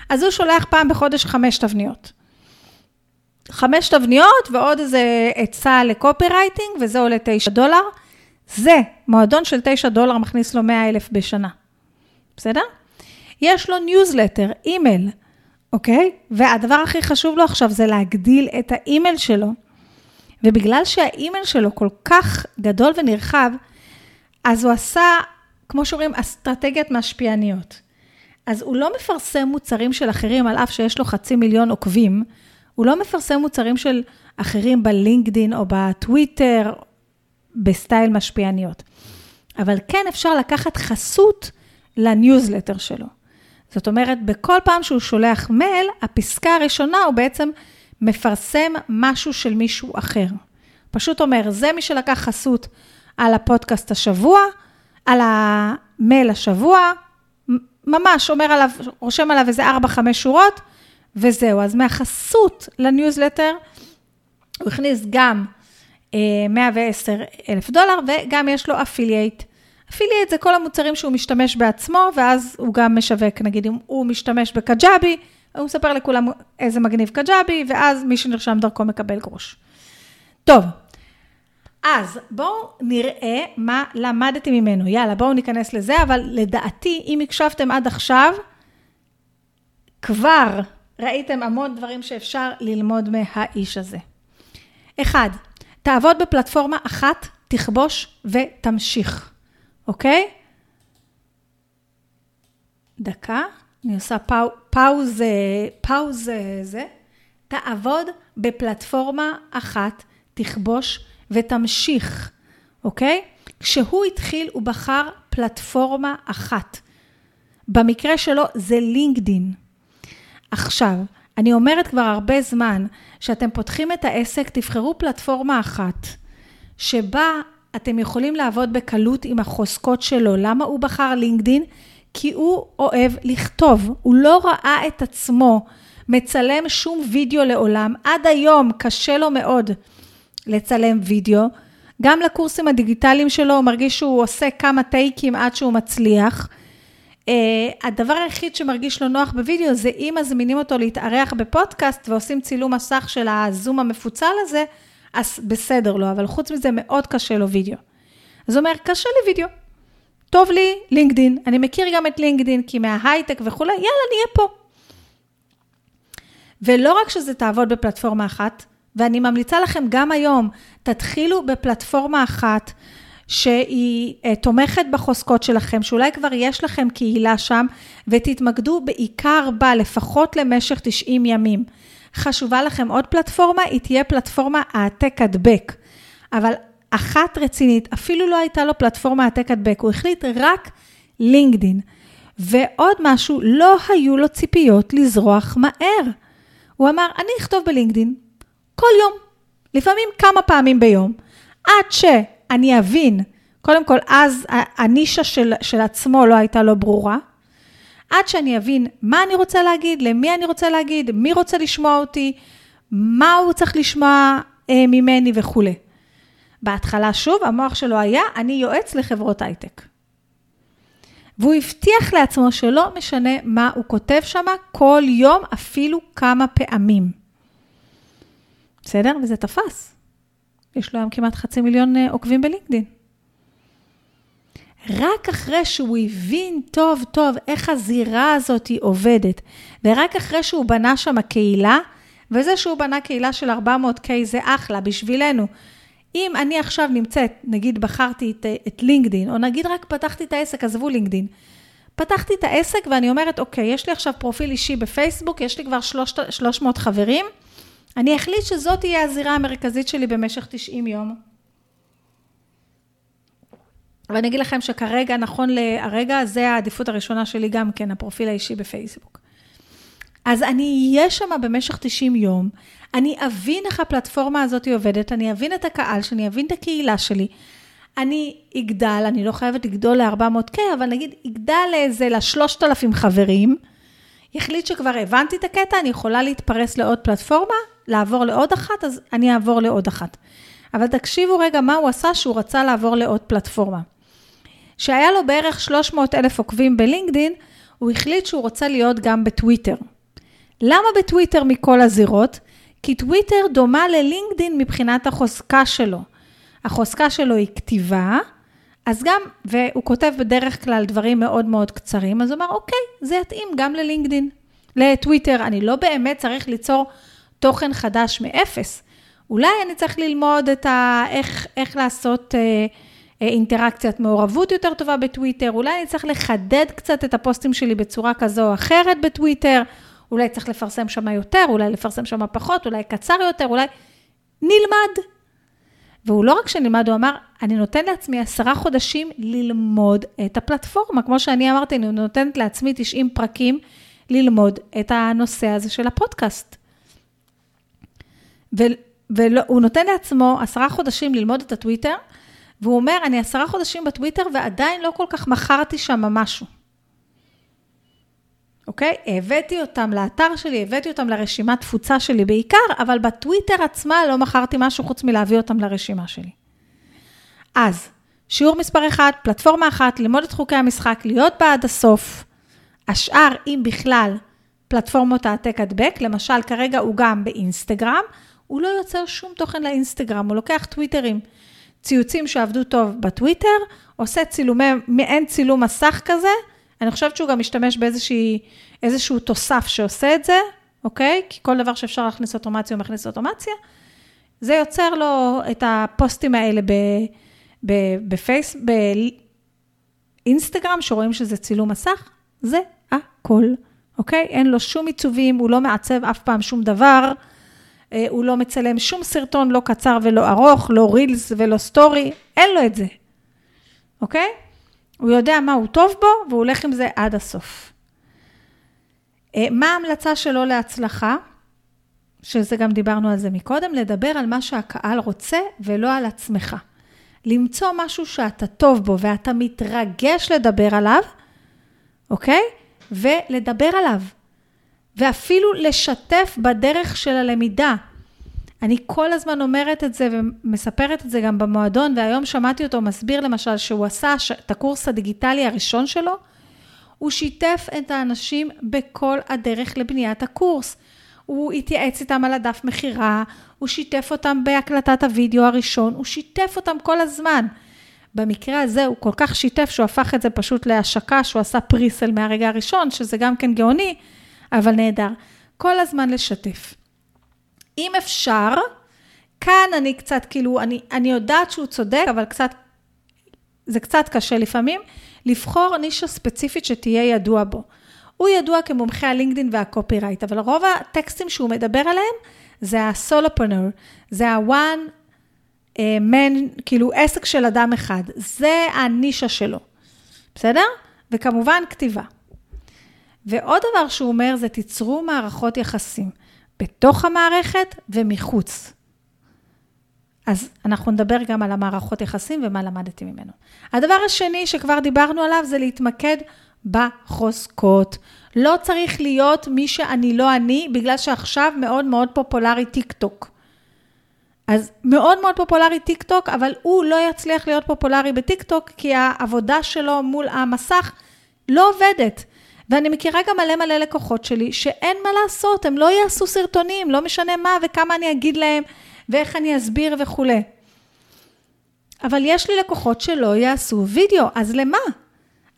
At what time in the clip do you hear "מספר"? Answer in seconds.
75.65-75.93, 368.57-368.89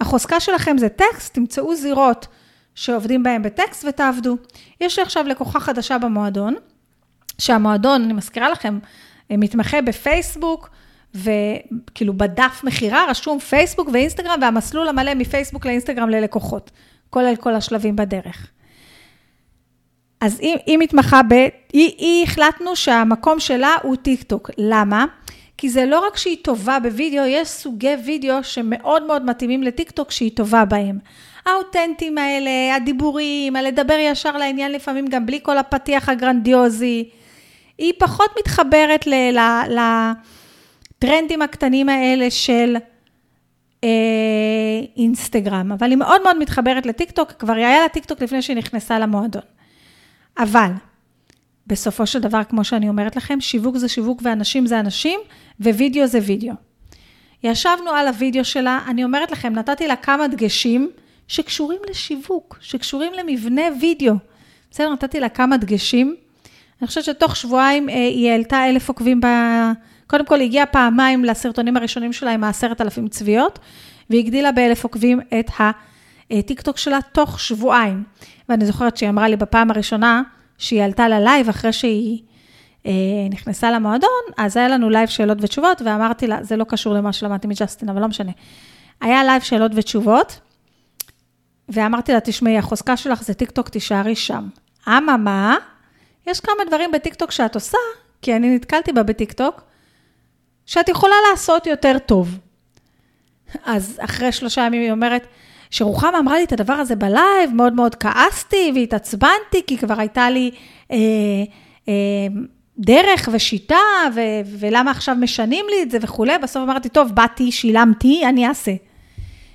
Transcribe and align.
החוזקה 0.00 0.40
שלכם 0.40 0.78
זה 0.78 0.88
טקסט, 0.88 1.34
תמצאו 1.34 1.76
זירות 1.76 2.26
שעובדים 2.74 3.22
בהן 3.22 3.42
בטקסט 3.42 3.84
ותעבדו. 3.88 4.36
יש 4.80 4.98
לי 4.98 5.02
עכשיו 5.02 5.24
לקוחה 5.24 5.60
חדשה 5.60 5.98
במועדון, 5.98 6.54
שהמועדון, 7.38 8.02
אני 8.02 8.12
מזכירה 8.12 8.48
לכם, 8.48 8.78
מתמחה 9.30 9.82
בפייסבוק, 9.82 10.70
וכאילו 11.14 12.12
בדף 12.16 12.60
מכירה 12.64 13.04
רשום 13.08 13.38
פייסבוק 13.38 13.88
ואינסטגרם, 13.92 14.38
והמסלול 14.42 14.88
המלא 14.88 15.14
מפייסבוק 15.14 15.66
לאינסטגרם 15.66 16.08
ללקוחות, 16.10 16.70
כולל 17.10 17.36
כל 17.36 17.54
השלבים 17.54 17.96
בדרך. 17.96 18.50
אז 20.20 20.40
היא, 20.40 20.56
היא 20.66 20.78
מתמחה 20.78 21.22
ב... 21.22 21.32
היא, 21.32 21.92
היא 21.98 22.24
החלטנו 22.24 22.76
שהמקום 22.76 23.40
שלה 23.40 23.76
הוא 23.82 23.96
טיק 23.96 24.22
טוק. 24.22 24.50
למה? 24.58 25.06
כי 25.58 25.68
זה 25.68 25.86
לא 25.86 26.06
רק 26.06 26.16
שהיא 26.16 26.36
טובה 26.42 26.78
בווידאו, 26.78 27.24
יש 27.26 27.48
סוגי 27.48 27.94
וידאו 28.04 28.44
שמאוד 28.44 29.02
מאוד 29.02 29.24
מתאימים 29.24 29.62
לטיק 29.62 29.90
טוק 29.90 30.10
שהיא 30.10 30.30
טובה 30.36 30.64
בהם. 30.64 30.98
האותנטיים 31.46 32.18
האלה, 32.18 32.76
הדיבורים, 32.76 33.56
הלדבר 33.56 33.96
ישר 33.98 34.36
לעניין 34.36 34.72
לפעמים 34.72 35.06
גם 35.06 35.26
בלי 35.26 35.40
כל 35.42 35.58
הפתיח 35.58 36.08
הגרנדיוזי. 36.08 37.08
היא 37.78 37.92
פחות 37.98 38.30
מתחברת 38.38 39.04
לטרנדים 41.00 41.42
הקטנים 41.42 41.88
האלה 41.88 42.30
של 42.30 42.76
אינסטגרם, 44.96 45.72
אבל 45.72 45.90
היא 45.90 45.96
מאוד 45.96 46.22
מאוד 46.22 46.38
מתחברת 46.38 46.86
לטיקטוק, 46.86 47.32
כבר 47.32 47.52
היה 47.52 47.82
לה 47.82 47.88
טיקטוק 47.88 48.22
לפני 48.22 48.42
שהיא 48.42 48.56
נכנסה 48.56 48.98
למועדון. 48.98 49.42
אבל, 50.38 50.70
בסופו 51.66 52.06
של 52.06 52.20
דבר, 52.20 52.44
כמו 52.44 52.64
שאני 52.64 52.88
אומרת 52.88 53.16
לכם, 53.16 53.40
שיווק 53.40 53.76
זה 53.76 53.88
שיווק 53.88 54.20
ואנשים 54.24 54.66
זה 54.66 54.80
אנשים, 54.80 55.20
ווידאו 55.60 56.06
זה 56.06 56.18
וידאו. 56.22 56.54
ישבנו 57.42 57.90
על 57.90 58.08
הוידאו 58.08 58.44
שלה, 58.44 58.78
אני 58.88 59.04
אומרת 59.04 59.30
לכם, 59.30 59.52
נתתי 59.52 59.86
לה 59.86 59.96
כמה 59.96 60.28
דגשים 60.28 60.90
שקשורים 61.28 61.80
לשיווק, 61.90 62.58
שקשורים 62.60 63.12
למבנה 63.12 63.62
וידאו. 63.80 64.14
בסדר, 64.70 64.92
נתתי 64.92 65.20
לה 65.20 65.28
כמה 65.28 65.56
דגשים. 65.56 66.16
אני 66.80 66.88
חושבת 66.88 67.04
שתוך 67.04 67.36
שבועיים 67.36 67.88
אה, 67.88 67.94
היא 67.94 68.30
העלתה 68.30 68.68
אלף 68.68 68.88
עוקבים 68.88 69.20
ב... 69.20 69.26
קודם 70.06 70.26
כל, 70.26 70.40
הגיעה 70.40 70.66
פעמיים 70.66 71.24
לסרטונים 71.24 71.76
הראשונים 71.76 72.12
שלה 72.12 72.30
עם 72.30 72.44
העשרת 72.44 72.80
אלפים 72.80 73.08
צביעות, 73.08 73.58
והיא 74.10 74.20
הגדילה 74.24 74.52
באלף 74.52 74.84
עוקבים 74.84 75.20
את 75.38 75.50
הטיקטוק 76.30 76.78
שלה 76.78 76.98
תוך 77.12 77.40
שבועיים. 77.40 78.04
ואני 78.48 78.66
זוכרת 78.66 78.96
שהיא 78.96 79.08
אמרה 79.08 79.28
לי 79.28 79.36
בפעם 79.36 79.70
הראשונה 79.70 80.22
שהיא 80.58 80.82
עלתה 80.82 81.08
ל 81.08 81.16
live 81.16 81.48
אחרי 81.48 81.72
שהיא 81.72 82.22
אה, 82.86 82.92
נכנסה 83.30 83.70
למועדון, 83.70 84.10
אז 84.36 84.56
היה 84.56 84.68
לנו 84.68 84.90
live 84.90 85.08
שאלות 85.08 85.38
ותשובות, 85.40 85.82
ואמרתי 85.84 86.26
לה, 86.26 86.42
זה 86.42 86.56
לא 86.56 86.64
קשור 86.64 86.94
למה 86.94 87.12
שלמדתי 87.12 87.46
מג'סטין, 87.46 87.88
אבל 87.88 88.00
לא 88.00 88.08
משנה. 88.08 88.32
היה 89.00 89.24
live 89.24 89.42
שאלות 89.42 89.72
ותשובות, 89.74 90.40
ואמרתי 91.68 92.12
לה, 92.12 92.20
תשמעי, 92.20 92.58
החוזקה 92.58 92.96
שלך 92.96 93.22
זה 93.22 93.34
טיקטוק, 93.34 93.68
תישארי 93.68 94.16
שם. 94.16 94.48
אממה, 94.88 95.56
יש 96.26 96.40
כמה 96.40 96.64
דברים 96.68 96.92
בטיקטוק 96.92 97.30
שאת 97.30 97.54
עושה, 97.54 97.78
כי 98.22 98.36
אני 98.36 98.54
נתקלתי 98.56 98.92
בה 98.92 99.02
בטיקטוק, 99.02 99.62
שאת 100.66 100.88
יכולה 100.88 101.14
לעשות 101.30 101.66
יותר 101.66 101.98
טוב. 102.06 102.38
אז 103.64 103.98
אחרי 104.00 104.32
שלושה 104.32 104.60
ימים 104.60 104.82
היא 104.82 104.90
אומרת, 104.90 105.26
שרוחמה 105.70 106.18
אמרה 106.18 106.38
לי 106.38 106.44
את 106.44 106.52
הדבר 106.52 106.72
הזה 106.72 106.96
בלייב, 106.96 107.50
מאוד 107.54 107.72
מאוד 107.72 107.94
כעסתי 107.94 108.72
והתעצבנתי, 108.74 109.62
כי 109.66 109.78
כבר 109.78 110.00
הייתה 110.00 110.30
לי 110.30 110.50
אה, 110.90 110.96
אה, 111.88 111.94
דרך 112.78 113.28
ושיטה, 113.32 113.76
ו, 114.14 114.20
ולמה 114.58 114.90
עכשיו 114.90 115.14
משנים 115.20 115.66
לי 115.70 115.82
את 115.82 115.90
זה 115.90 115.98
וכולי. 116.00 116.38
בסוף 116.38 116.62
אמרתי, 116.62 116.88
טוב, 116.88 117.12
באתי, 117.12 117.52
שילמתי, 117.52 118.22
אני 118.26 118.48
אעשה. 118.48 118.72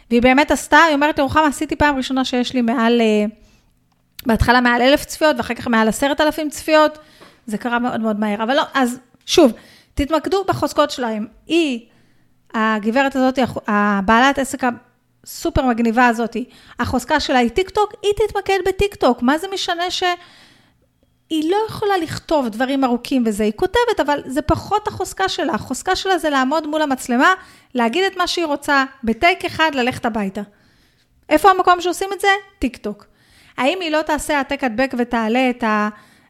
והיא 0.09 0.21
באמת 0.21 0.51
עשתה, 0.51 0.77
היא 0.77 0.93
אומרת 0.93 1.17
לי, 1.17 1.23
רוחמה, 1.23 1.47
עשיתי 1.47 1.75
פעם 1.75 1.97
ראשונה 1.97 2.25
שיש 2.25 2.53
לי 2.53 2.61
מעל, 2.61 3.01
אה, 3.01 3.25
בהתחלה 4.25 4.61
מעל 4.61 4.81
אלף 4.81 5.05
צפיות, 5.05 5.37
ואחר 5.37 5.53
כך 5.53 5.67
מעל 5.67 5.87
עשרת 5.87 6.21
אלפים 6.21 6.49
צפיות. 6.49 6.97
זה 7.45 7.57
קרה 7.57 7.79
מאוד 7.79 7.99
מאוד 7.99 8.19
מהר. 8.19 8.43
אבל 8.43 8.55
לא, 8.55 8.63
אז 8.73 8.99
שוב, 9.25 9.53
תתמקדו 10.05 10.43
בחוזקות 10.43 10.91
שלהם. 10.91 11.27
היא, 11.47 11.85
הגברת 12.53 13.15
הזאת, 13.15 13.39
הבעלת 13.67 14.39
עסק 14.39 14.61
הסופר 15.23 15.65
מגניבה 15.65 16.07
הזאת, 16.07 16.35
החוזקה 16.79 17.19
שלה 17.19 17.37
היא 17.37 17.49
טיק 17.49 17.69
טוק, 17.69 17.93
היא 18.03 18.11
תתמקד 18.13 18.59
בטיק 18.67 18.95
טוק. 18.95 19.21
מה 19.21 19.37
זה 19.37 19.47
משנה 19.53 19.91
ש... 19.91 20.03
היא 21.29 21.51
לא 21.51 21.57
יכולה 21.69 21.97
לכתוב 21.97 22.47
דברים 22.47 22.83
ארוכים 22.83 23.23
וזה, 23.25 23.43
היא 23.43 23.51
כותבת, 23.55 23.99
אבל 23.99 24.21
זה 24.25 24.41
פחות 24.41 24.87
החוזקה 24.87 25.29
שלה. 25.29 25.53
החוזקה 25.53 25.95
שלה 25.95 26.17
זה 26.17 26.29
לעמוד 26.29 26.67
מול 26.67 26.81
המצלמה, 26.81 27.33
להגיד 27.75 28.03
את 28.03 28.17
מה 28.17 28.27
שהיא 28.27 28.45
רוצה, 28.45 28.83
בטייק 29.03 29.45
אחד 29.45 29.71
ללכת 29.73 30.05
הביתה. 30.05 30.41
איפה 31.29 31.51
המקום 31.51 31.81
שעושים 31.81 32.09
את 32.13 32.19
זה? 32.19 32.27
טיק 32.59 32.77
טוק. 32.77 33.05
האם 33.57 33.81
היא 33.81 33.91
לא 33.91 34.01
תעשה 34.01 34.37
העתק 34.37 34.63
הדבק 34.63 34.93
ותעלה 34.97 35.49
את 35.49 35.63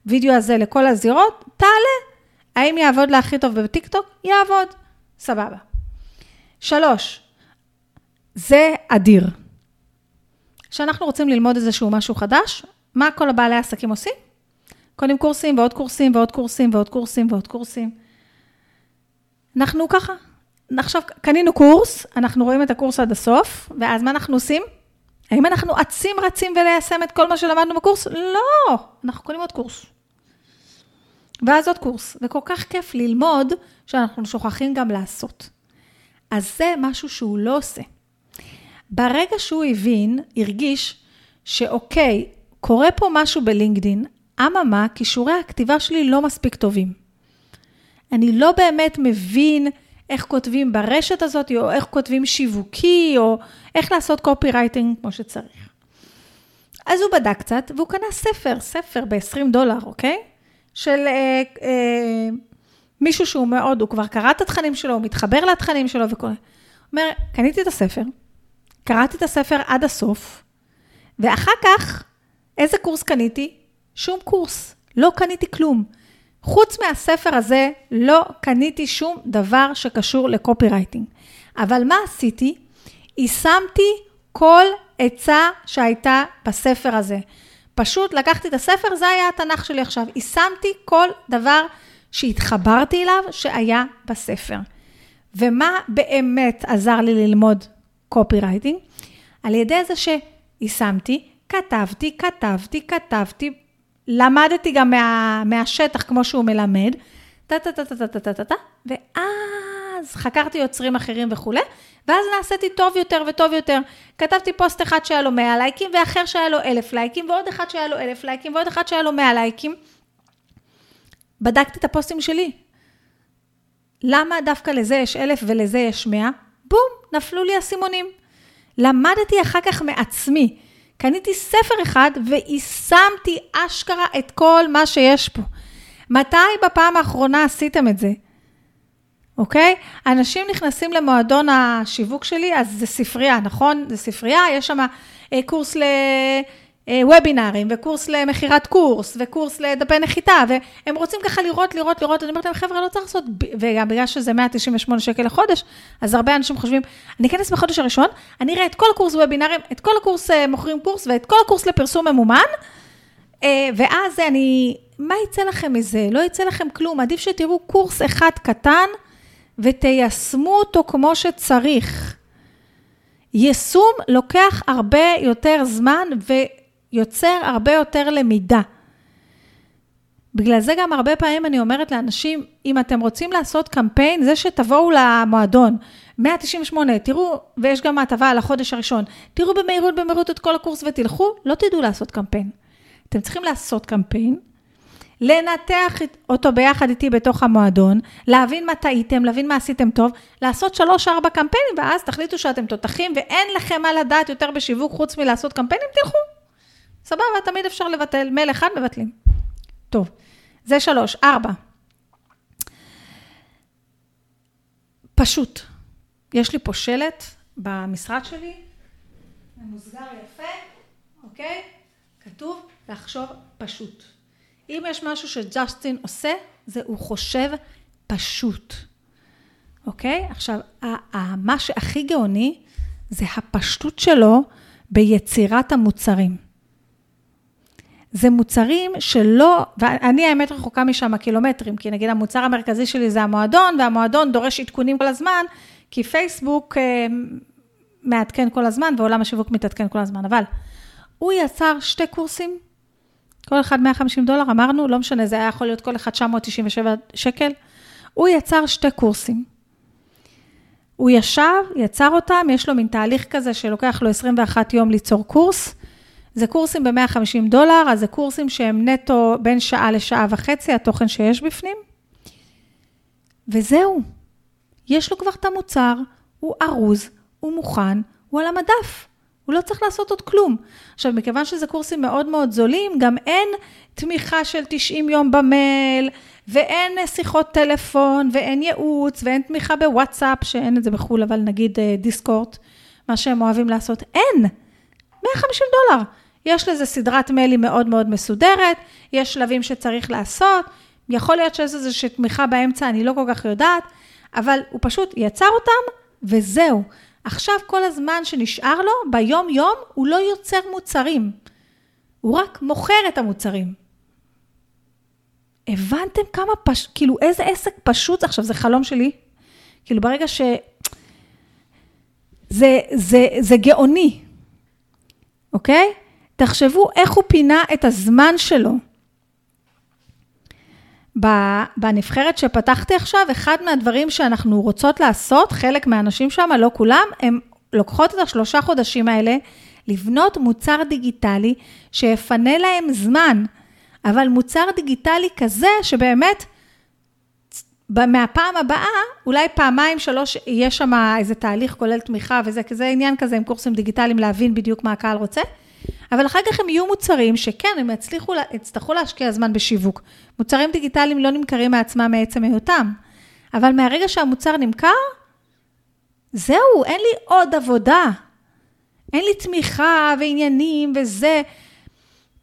הווידאו 0.06 0.34
הזה 0.34 0.58
לכל 0.58 0.88
הזירות? 0.88 1.46
תעלה. 1.58 2.09
האם 2.60 2.78
יעבוד 2.78 3.12
לה 3.12 3.20
הכי 3.20 3.40
טוב 3.40 3.60
בטיק 3.60 3.88
טוק? 3.88 4.06
יעבוד. 4.24 4.68
סבבה. 5.20 5.58
שלוש, 6.60 7.22
זה 8.36 8.76
אדיר. 8.88 9.28
כשאנחנו 10.70 11.06
רוצים 11.06 11.30
ללמוד 11.30 11.56
איזשהו 11.56 11.90
משהו 11.90 12.16
חדש, 12.16 12.66
מה 12.96 13.12
כל 13.12 13.30
הבעלי 13.30 13.56
העסקים 13.56 13.90
עושים? 13.90 14.14
קונים 14.96 15.18
קורסים 15.18 15.58
ועוד 15.58 15.74
קורסים 15.74 16.16
ועוד 16.16 16.32
קורסים 16.32 16.70
ועוד 16.74 16.90
קורסים 16.90 17.28
ועוד 17.32 17.48
קורסים. 17.48 17.92
אנחנו 19.58 19.88
ככה. 19.90 20.14
עכשיו, 20.78 21.02
קנינו 21.22 21.54
קורס, 21.54 22.06
אנחנו 22.16 22.46
רואים 22.46 22.64
את 22.64 22.72
הקורס 22.72 23.00
עד 23.00 23.12
הסוף, 23.12 23.70
ואז 23.80 24.04
מה 24.04 24.12
אנחנו 24.12 24.36
עושים? 24.36 24.64
האם 25.32 25.46
אנחנו 25.46 25.82
אצים 25.82 26.16
רצים 26.24 26.52
וליישם 26.52 27.04
את 27.04 27.12
כל 27.12 27.30
מה 27.30 27.38
שלמדנו 27.38 27.76
בקורס? 27.76 28.08
לא, 28.08 28.78
אנחנו 29.06 29.24
קונים 29.24 29.42
עוד 29.42 29.52
קורס. 29.52 29.86
ואז 31.48 31.68
עוד 31.68 31.78
קורס, 31.78 32.18
וכל 32.22 32.40
כך 32.46 32.64
כיף 32.64 32.96
ללמוד, 32.96 33.54
שאנחנו 33.86 34.26
שוכחים 34.26 34.74
גם 34.74 34.92
לעשות. 34.92 35.50
אז 36.32 36.58
זה 36.58 36.74
משהו 36.78 37.10
שהוא 37.10 37.38
לא 37.38 37.58
עושה. 37.58 37.82
ברגע 38.90 39.36
שהוא 39.38 39.64
הבין, 39.64 40.20
הרגיש 40.38 40.96
שאוקיי, 41.46 42.26
קורה 42.60 42.92
פה 42.92 43.10
משהו 43.14 43.42
בלינקדין, 43.46 44.06
אממה, 44.42 44.88
כישורי 44.96 45.34
הכתיבה 45.34 45.80
שלי 45.80 46.10
לא 46.10 46.22
מספיק 46.22 46.56
טובים. 46.56 46.94
אני 48.12 48.32
לא 48.32 48.52
באמת 48.52 48.98
מבין 48.98 49.68
איך 50.10 50.26
כותבים 50.26 50.72
ברשת 50.72 51.22
הזאת, 51.22 51.52
או 51.52 51.72
איך 51.72 51.84
כותבים 51.90 52.26
שיווקי, 52.26 53.16
או 53.18 53.40
איך 53.76 53.92
לעשות 53.92 54.22
copywriting 54.22 54.96
כמו 55.02 55.12
שצריך. 55.12 55.70
אז 56.86 57.02
הוא 57.02 57.10
בדק 57.14 57.40
קצת, 57.40 57.72
והוא 57.76 57.88
קנה 57.88 58.12
ספר, 58.12 58.60
ספר 58.60 59.04
ב-20 59.06 59.52
דולר, 59.52 59.78
אוקיי? 59.84 60.18
של 60.80 61.08
אה, 61.08 61.42
אה, 61.62 62.30
מישהו 63.02 63.26
שהוא 63.26 63.48
מאוד, 63.48 63.82
הוא 63.82 63.90
כבר 63.90 64.08
קרא 64.08 64.32
את 64.32 64.42
התכנים 64.42 64.76
שלו, 64.76 64.94
הוא 64.94 65.02
מתחבר 65.02 65.46
לתכנים 65.46 65.88
שלו 65.88 66.10
וכל... 66.10 66.28
אומר, 66.92 67.10
קניתי 67.34 67.62
את 67.62 67.68
הספר, 67.68 68.02
קראתי 68.84 69.18
את 69.18 69.24
הספר 69.24 69.60
עד 69.68 69.84
הסוף, 69.84 70.44
ואחר 71.20 71.52
כך, 71.64 72.04
איזה 72.58 72.78
קורס 72.78 73.04
קניתי? 73.04 73.54
שום 73.96 74.20
קורס, 74.24 74.76
לא 74.98 75.12
קניתי 75.16 75.52
כלום. 75.52 75.84
חוץ 76.44 76.78
מהספר 76.80 77.36
הזה, 77.36 77.70
לא 77.92 78.26
קניתי 78.42 78.88
שום 78.88 79.18
דבר 79.26 79.74
שקשור 79.74 80.30
ל 80.30 80.68
copywriting. 80.68 81.06
אבל 81.58 81.84
מה 81.84 81.96
עשיתי? 82.04 82.56
יישמתי 83.18 83.92
כל 84.32 84.66
עצה 85.00 85.50
שהייתה 85.66 86.24
בספר 86.46 86.96
הזה. 86.96 87.20
פשוט 87.80 88.14
לקחתי 88.14 88.48
את 88.48 88.54
הספר, 88.54 88.96
זה 88.96 89.08
היה 89.08 89.30
התנ"ך 89.30 89.66
שלי 89.66 89.82
עכשיו. 89.82 90.06
יישמתי 90.16 90.68
כל 90.86 91.08
דבר 91.30 91.66
שהתחברתי 92.12 93.04
אליו 93.04 93.24
שהיה 93.32 93.84
בספר. 94.06 94.58
ומה 95.36 95.80
באמת 95.88 96.66
עזר 96.68 97.02
לי 97.02 97.14
ללמוד 97.14 97.64
קופי 98.10 98.40
רייטינג? 98.40 98.80
על 99.44 99.56
ידי 99.56 99.82
זה 99.88 99.94
שיישמתי, 99.96 101.28
כתבתי, 101.50 102.18
כתבתי, 102.18 102.88
כתבתי, 102.88 103.54
למדתי 104.08 104.72
גם 104.72 104.90
מה, 104.90 105.44
מהשטח 105.46 106.02
כמו 106.02 106.24
שהוא 106.24 106.44
מלמד, 106.44 106.96
טה-טה-טה-טה-טה-טה-טה, 107.48 108.56
ואז 108.86 109.24
אז 110.00 110.16
חקרתי 110.16 110.58
יוצרים 110.58 110.96
אחרים 110.96 111.28
וכולי, 111.32 111.62
ואז 112.08 112.26
נעשיתי 112.38 112.70
טוב 112.70 112.98
יותר 112.98 113.24
וטוב 113.28 113.54
יותר. 113.54 113.80
כתבתי 114.18 114.54
פוסט 114.54 114.82
אחד 114.82 115.06
שהיה 115.06 115.22
לו 115.22 115.32
100 115.32 115.58
לייקים, 115.58 115.92
ואחר 115.94 116.26
שהיה 116.26 116.50
לו 116.50 116.58
1,000 116.60 116.94
לייקים, 116.94 117.30
ועוד 117.30 117.48
אחד 117.48 117.70
שהיה 117.70 117.88
לו 117.88 117.98
1,000 117.98 118.24
לייקים, 118.24 118.56
ועוד 118.56 118.68
אחד 118.68 118.88
שהיה 118.88 119.04
לו 119.04 119.12
100 119.12 119.34
לייקים. 119.34 119.76
בדקתי 121.42 121.80
את 121.80 121.86
הפוסטים 121.86 122.22
שלי. 122.22 122.52
למה 124.04 124.36
דווקא 124.46 124.72
לזה 124.72 124.96
יש 124.96 125.16
1,000 125.16 125.44
ולזה 125.48 125.80
יש 125.80 126.08
100? 126.08 126.30
בום, 126.66 126.80
נפלו 127.14 127.44
לי 127.44 127.60
אסימונים. 127.60 128.06
למדתי 128.78 129.42
אחר 129.42 129.62
כך 129.62 129.82
מעצמי. 129.82 130.58
קניתי 130.98 131.34
ספר 131.34 131.76
אחד 131.84 132.12
ויישמתי 132.26 133.38
אשכרה 133.54 134.06
את 134.20 134.32
כל 134.32 134.68
מה 134.68 134.86
שיש 134.86 135.30
פה. 135.30 135.42
מתי 136.10 136.38
בפעם 136.66 136.98
האחרונה 136.98 137.44
עשיתם 137.44 137.88
את 137.88 137.98
זה? 137.98 138.10
אוקיי? 139.40 139.76
אנשים 140.08 140.48
נכנסים 140.52 140.92
למועדון 140.94 141.50
השיווק 141.50 142.24
שלי, 142.24 142.56
אז 142.56 142.68
זה 142.72 142.86
ספרייה, 142.86 143.40
נכון? 143.40 143.86
זה 143.90 143.98
ספרייה, 143.98 144.42
יש 144.52 144.68
שם 144.68 144.78
אה, 145.34 145.40
קורס 145.46 145.76
לוובינארים, 146.88 147.68
וקורס 147.72 148.10
למכירת 148.10 148.68
קורס, 148.68 149.18
וקורס 149.20 149.60
לדפי 149.60 150.00
נחיתה, 150.00 150.44
והם 150.48 150.96
רוצים 150.96 151.20
ככה 151.24 151.42
לראות, 151.42 151.76
לראות, 151.76 152.02
לראות, 152.02 152.24
אני 152.24 152.30
אומרת 152.30 152.46
להם, 152.46 152.54
חבר'ה, 152.54 152.82
לא 152.82 152.88
צריך 152.88 153.06
לעשות, 153.06 153.24
וגם 153.60 153.88
בגלל 153.88 154.08
שזה 154.08 154.34
198 154.34 155.00
שקל 155.00 155.24
לחודש, 155.24 155.64
אז 156.02 156.14
הרבה 156.14 156.36
אנשים 156.36 156.58
חושבים, 156.58 156.82
אני 157.20 157.28
אכנס 157.28 157.52
בחודש 157.52 157.80
הראשון, 157.80 158.08
אני 158.42 158.54
אראה 158.54 158.66
את 158.66 158.76
כל 158.76 158.86
הקורס 158.94 159.16
וובינארים, 159.16 159.60
את 159.72 159.80
כל 159.80 159.92
הקורס 160.02 160.32
אה, 160.32 160.48
מוכרים 160.48 160.80
קורס, 160.80 161.08
ואת 161.08 161.26
כל 161.26 161.36
הקורס 161.46 161.66
לפרסום 161.66 162.08
ממומן, 162.08 162.50
אה, 163.44 163.70
ואז 163.76 164.20
אני, 164.28 164.78
מה 165.00 165.16
יצא 165.28 165.42
לכם 165.44 165.74
מזה? 165.74 166.08
לא 166.12 166.20
יצא 166.20 166.44
לכם 166.44 166.68
כלום, 166.74 167.00
עדיף 167.00 167.20
שתראו 167.20 167.60
קורס 167.60 168.02
אחד 168.02 168.32
קטן, 168.44 168.88
ותיישמו 169.64 170.56
אותו 170.56 170.84
כמו 170.88 171.16
שצריך. 171.16 172.16
יישום 173.34 173.92
לוקח 174.08 174.64
הרבה 174.68 175.14
יותר 175.22 175.64
זמן 175.66 176.08
ויוצר 176.92 177.40
הרבה 177.44 177.72
יותר 177.72 178.10
למידה. 178.10 178.62
בגלל 180.36 180.60
זה 180.60 180.74
גם 180.78 180.94
הרבה 180.94 181.16
פעמים 181.16 181.46
אני 181.46 181.60
אומרת 181.60 181.92
לאנשים, 181.92 182.46
אם 182.66 182.80
אתם 182.80 183.00
רוצים 183.00 183.32
לעשות 183.32 183.70
קמפיין, 183.70 184.24
זה 184.24 184.36
שתבואו 184.36 184.92
למועדון, 184.92 185.78
198, 186.18 187.00
תראו, 187.00 187.42
ויש 187.58 187.82
גם 187.82 187.98
הטבה 187.98 188.30
על 188.30 188.38
החודש 188.38 188.74
הראשון, 188.74 189.04
תראו 189.34 189.54
במהירות 189.54 189.96
במהירות 189.96 190.30
את 190.30 190.40
כל 190.40 190.56
הקורס 190.56 190.84
ותלכו, 190.88 191.36
לא 191.46 191.56
תדעו 191.56 191.82
לעשות 191.82 192.12
קמפיין. 192.12 192.50
אתם 193.10 193.22
צריכים 193.22 193.44
לעשות 193.44 193.86
קמפיין, 193.86 194.40
לנתח 195.22 196.02
אותו 196.30 196.52
ביחד 196.52 196.90
איתי 196.90 197.10
בתוך 197.10 197.44
המועדון, 197.44 198.00
להבין 198.28 198.66
מה 198.66 198.76
טעיתם, 198.76 199.26
להבין 199.26 199.48
מה 199.48 199.56
עשיתם 199.56 199.92
טוב, 199.92 200.12
לעשות 200.42 200.76
שלוש-ארבע 200.76 201.30
קמפיינים, 201.30 201.76
ואז 201.78 202.04
תחליטו 202.04 202.38
שאתם 202.38 202.66
תותחים, 202.66 203.14
ואין 203.16 203.48
לכם 203.56 203.82
מה 203.82 203.94
לדעת 203.94 204.30
יותר 204.30 204.52
בשיווק 204.52 204.92
חוץ 204.92 205.18
מלעשות 205.18 205.54
קמפיינים, 205.54 205.88
תלכו. 205.94 206.18
סבבה, 207.06 207.24
תמיד 207.46 207.66
אפשר 207.66 207.88
לבטל, 207.88 208.30
מייל 208.30 208.52
אחד 208.52 208.70
מבטלים. 208.78 209.12
טוב, 209.90 210.10
זה 210.66 210.80
שלוש. 210.80 211.16
ארבע. 211.24 211.50
פשוט. 215.16 215.60
יש 216.34 216.54
לי 216.54 216.60
פה 216.60 216.74
שלט 216.74 217.24
במשרד 217.58 218.26
שלי, 218.26 218.54
ממוסגר 219.58 220.00
יפה, 220.24 220.44
אוקיי? 221.24 221.64
כתוב 222.20 222.68
לחשוב 222.90 223.26
פשוט. 223.58 224.19
אם 224.70 224.84
יש 224.88 225.04
משהו 225.04 225.28
שג'סטין 225.28 225.98
עושה, 226.02 226.32
זה 226.68 226.82
הוא 226.86 226.98
חושב 226.98 227.50
פשוט, 228.08 228.74
אוקיי? 229.88 230.26
עכשיו, 230.30 230.60
מה 231.38 231.60
שהכי 231.60 232.04
גאוני 232.04 232.60
זה 233.10 233.26
הפשטות 233.38 234.00
שלו 234.00 234.44
ביצירת 234.92 235.72
המוצרים. 235.72 236.50
זה 238.12 238.30
מוצרים 238.30 238.92
שלא, 239.00 239.66
ואני 239.78 240.26
האמת 240.26 240.52
רחוקה 240.52 240.84
משם 240.84 241.18
קילומטרים, 241.18 241.76
כי 241.76 241.92
נגיד 241.92 242.10
המוצר 242.10 242.40
המרכזי 242.40 242.86
שלי 242.86 243.12
זה 243.12 243.24
המועדון, 243.24 243.76
והמועדון 243.80 244.32
דורש 244.32 244.60
עדכונים 244.60 244.98
כל 244.98 245.08
הזמן, 245.08 245.46
כי 245.92 246.04
פייסבוק 246.04 246.78
אה, 246.78 247.08
מעדכן 248.04 248.50
כל 248.50 248.66
הזמן, 248.66 248.94
ועולם 248.98 249.22
השיווק 249.22 249.52
מתעדכן 249.52 249.88
כל 249.88 250.00
הזמן, 250.00 250.26
אבל 250.26 250.44
הוא 251.20 251.32
יצר 251.32 251.80
שתי 251.80 252.08
קורסים 252.08 252.58
כל 253.50 253.60
אחד 253.60 253.80
150 253.80 254.26
דולר, 254.26 254.42
אמרנו, 254.42 254.88
לא 254.88 255.00
משנה, 255.00 255.26
זה 255.26 255.36
היה 255.36 255.48
יכול 255.48 255.68
להיות 255.68 255.82
כל 255.82 255.96
אחד 255.96 256.12
997 256.12 256.96
שקל. 257.14 257.52
הוא 258.14 258.28
יצר 258.28 258.66
שתי 258.66 258.92
קורסים. 258.92 259.44
הוא 260.96 261.10
ישב, 261.10 261.64
יצר 261.76 262.10
אותם, 262.10 262.48
יש 262.50 262.70
לו 262.70 262.76
מין 262.76 262.88
תהליך 262.88 263.26
כזה 263.30 263.54
שלוקח 263.54 264.02
לו 264.02 264.10
21 264.10 264.74
יום 264.74 264.92
ליצור 264.92 265.28
קורס. 265.28 265.76
זה 266.36 266.48
קורסים 266.48 266.84
ב-150 266.84 267.50
דולר, 267.50 267.84
אז 267.88 268.00
זה 268.00 268.08
קורסים 268.08 268.50
שהם 268.50 268.90
נטו 268.90 269.38
בין 269.42 269.60
שעה 269.60 269.92
לשעה 269.92 270.28
וחצי, 270.30 270.74
התוכן 270.74 271.08
שיש 271.08 271.42
בפנים. 271.42 271.78
וזהו, 273.48 274.02
יש 274.88 275.12
לו 275.12 275.18
כבר 275.18 275.32
את 275.32 275.46
המוצר, 275.46 275.96
הוא 276.40 276.54
ארוז, 276.62 277.10
הוא 277.40 277.56
מוכן, 277.56 278.02
הוא 278.30 278.42
על 278.42 278.48
המדף. 278.48 279.09
הוא 279.50 279.54
לא 279.54 279.62
צריך 279.62 279.84
לעשות 279.84 280.10
עוד 280.10 280.22
כלום. 280.22 280.56
עכשיו, 280.94 281.14
מכיוון 281.14 281.46
שזה 281.46 281.68
קורסים 281.68 282.02
מאוד 282.02 282.30
מאוד 282.30 282.52
זולים, 282.52 282.92
גם 283.00 283.18
אין 283.28 283.50
תמיכה 283.96 284.46
של 284.46 284.64
90 284.70 285.10
יום 285.10 285.32
במייל, 285.32 286.10
ואין 286.48 287.08
שיחות 287.08 287.52
טלפון, 287.52 288.30
ואין 288.34 288.64
ייעוץ, 288.64 289.22
ואין 289.24 289.42
תמיכה 289.42 289.76
בוואטסאפ, 289.76 290.38
שאין 290.44 290.78
את 290.78 290.84
זה 290.84 290.92
בחו"ל, 290.92 291.24
אבל 291.24 291.40
נגיד 291.40 291.80
אה, 291.80 291.96
דיסקורט, 291.98 292.58
מה 293.08 293.18
שהם 293.18 293.42
אוהבים 293.42 293.70
לעשות, 293.70 294.04
אין. 294.16 294.46
150 295.24 295.68
דולר. 295.90 296.04
יש 296.46 296.70
לזה 296.70 296.86
סדרת 296.86 297.32
מיילים 297.32 297.62
מאוד 297.62 297.88
מאוד 297.88 298.10
מסודרת, 298.10 298.78
יש 299.14 299.34
שלבים 299.34 299.64
שצריך 299.64 300.12
לעשות, 300.12 300.66
יכול 301.10 301.36
להיות 301.36 301.56
שיש 301.56 301.74
איזושהי 301.74 302.10
תמיכה 302.10 302.48
באמצע, 302.48 302.90
אני 302.90 303.04
לא 303.04 303.14
כל 303.14 303.26
כך 303.30 303.46
יודעת, 303.46 303.84
אבל 304.36 304.60
הוא 304.70 304.80
פשוט 304.82 305.14
יצר 305.18 305.50
אותם, 305.56 305.92
וזהו. 306.24 306.84
עכשיו 307.24 307.56
כל 307.68 307.84
הזמן 307.84 308.22
שנשאר 308.24 308.82
לו, 308.82 308.92
ביום-יום, 309.12 309.76
הוא 309.94 310.08
לא 310.08 310.16
יוצר 310.16 310.60
מוצרים. 310.72 311.32
הוא 312.22 312.38
רק 312.38 312.62
מוכר 312.62 312.94
את 313.08 313.18
המוצרים. 313.18 313.74
הבנתם 315.68 316.22
כמה 316.34 316.56
פש... 316.64 316.88
כאילו, 316.96 317.16
איזה 317.22 317.44
עסק 317.44 317.74
פשוט, 317.84 318.24
עכשיו, 318.24 318.46
זה 318.46 318.54
חלום 318.54 318.84
שלי. 318.84 319.12
כאילו, 319.86 320.02
ברגע 320.02 320.28
ש... 320.28 320.42
זה, 322.50 322.80
זה, 322.94 323.28
זה 323.40 323.58
גאוני, 323.58 324.20
אוקיי? 325.54 325.94
תחשבו 326.36 326.90
איך 326.96 327.12
הוא 327.12 327.24
פינה 327.28 327.64
את 327.74 327.86
הזמן 327.86 328.38
שלו. 328.38 328.72
בנבחרת 331.78 332.38
שפתחתי 332.38 332.96
עכשיו, 332.96 333.22
אחד 333.32 333.58
מהדברים 333.66 334.10
שאנחנו 334.10 334.62
רוצות 334.62 335.00
לעשות, 335.00 335.52
חלק 335.52 335.88
מהאנשים 335.88 336.30
שם, 336.30 336.50
לא 336.60 336.72
כולם, 336.74 337.06
הם 337.20 337.40
לוקחות 337.74 338.14
את 338.14 338.20
השלושה 338.20 338.62
חודשים 338.62 339.08
האלה, 339.08 339.36
לבנות 339.88 340.38
מוצר 340.38 340.82
דיגיטלי 340.90 341.54
שיפנה 341.92 342.58
להם 342.58 342.94
זמן, 342.94 343.44
אבל 344.06 344.28
מוצר 344.28 344.66
דיגיטלי 344.76 345.30
כזה 345.38 345.68
שבאמת, 345.82 346.46
מהפעם 347.90 348.58
הבאה, 348.58 348.86
אולי 349.26 349.48
פעמיים, 349.56 350.00
שלוש, 350.00 350.38
יהיה 350.48 350.72
שם 350.72 350.92
איזה 351.18 351.36
תהליך 351.36 351.76
כולל 351.76 352.00
תמיכה 352.00 352.42
וזה, 352.46 352.64
כזה 352.64 352.88
עניין 352.88 353.16
כזה 353.18 353.38
עם 353.38 353.44
קורסים 353.44 353.74
דיגיטליים 353.74 354.20
להבין 354.20 354.54
בדיוק 354.54 354.84
מה 354.84 354.92
הקהל 354.92 355.18
רוצה. 355.18 355.42
אבל 356.12 356.26
אחר 356.26 356.40
כך 356.52 356.60
הם 356.60 356.70
יהיו 356.70 356.88
מוצרים 356.88 357.38
שכן, 357.38 357.70
הם 357.80 357.90
יצליחו, 357.90 358.34
יצטרכו 358.54 358.94
להשקיע 358.94 359.32
זמן 359.32 359.54
בשיווק. 359.54 360.02
מוצרים 360.40 360.72
דיגיטליים 360.72 361.20
לא 361.20 361.32
נמכרים 361.32 361.72
מעצמם 361.72 362.12
מעצם 362.12 362.44
היותם, 362.44 362.92
אבל 363.54 363.72
מהרגע 363.72 364.08
שהמוצר 364.08 364.58
נמכר, 364.58 364.88
זהו, 366.34 366.84
אין 366.86 367.00
לי 367.00 367.18
עוד 367.26 367.56
עבודה. 367.56 368.06
אין 369.14 369.24
לי 369.26 369.34
תמיכה 369.34 370.14
ועניינים 370.20 370.94
וזה. 370.96 371.42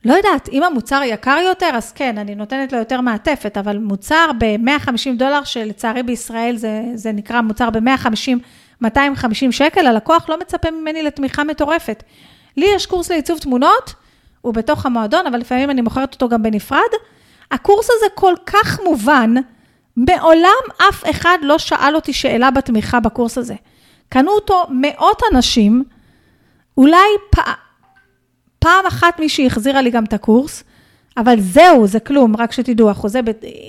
לא 0.05 0.15
יודעת, 0.15 0.49
אם 0.49 0.63
המוצר 0.63 1.03
יקר 1.05 1.39
יותר, 1.45 1.71
אז 1.75 1.93
כן, 1.93 2.19
אני 2.19 2.35
נותנת 2.35 2.73
לו 2.73 2.79
יותר 2.79 3.01
מעטפת, 3.01 3.59
אבל 3.59 3.79
מוצר 3.79 4.31
ב-150 4.39 5.17
דולר, 5.17 5.45
שלצערי 5.45 6.03
בישראל 6.03 6.57
זה, 6.57 6.83
זה 6.95 7.13
נקרא 7.13 7.41
מוצר 7.41 7.71
ב-150, 7.71 8.31
250 8.81 9.53
שקל, 9.53 9.87
הלקוח 9.87 10.29
לא 10.29 10.41
מצפה 10.41 10.71
ממני 10.71 11.03
לתמיכה 11.03 11.45
מטורפת. 11.45 12.03
לי 12.57 12.67
יש 12.75 12.87
קורס 12.87 13.11
לעיצוב 13.11 13.39
תמונות, 13.39 13.95
הוא 14.41 14.55
בתוך 14.55 14.87
המועדון, 14.87 15.27
אבל 15.27 15.39
לפעמים 15.39 15.71
אני 15.71 15.81
מוכרת 15.81 16.15
אותו 16.15 16.29
גם 16.29 16.43
בנפרד. 16.43 16.81
הקורס 17.51 17.89
הזה 17.91 18.07
כל 18.15 18.35
כך 18.47 18.81
מובן, 18.85 19.35
מעולם 19.97 20.51
אף 20.89 21.11
אחד 21.11 21.39
לא 21.43 21.59
שאל 21.59 21.97
אותי 21.97 22.13
שאלה 22.13 22.51
בתמיכה 22.51 23.01
בקורס 23.01 23.39
הזה. 23.39 23.55
קנו 24.09 24.31
אותו 24.31 24.67
מאות 24.71 25.23
אנשים, 25.33 25.85
אולי 26.79 27.09
פ... 27.31 27.39
פעם 28.59 28.87
אחת 28.87 29.21
מישהי 29.21 29.47
החזירה 29.47 29.83
לי 29.83 29.91
גם 29.91 30.05
את 30.05 30.13
הקורס, 30.13 30.65
אבל 31.17 31.41
זהו, 31.41 31.87
זה 31.87 32.01
כלום, 32.01 32.37
רק 32.37 32.53
שתדעו, 32.53 32.91
החוזה, 32.91 33.21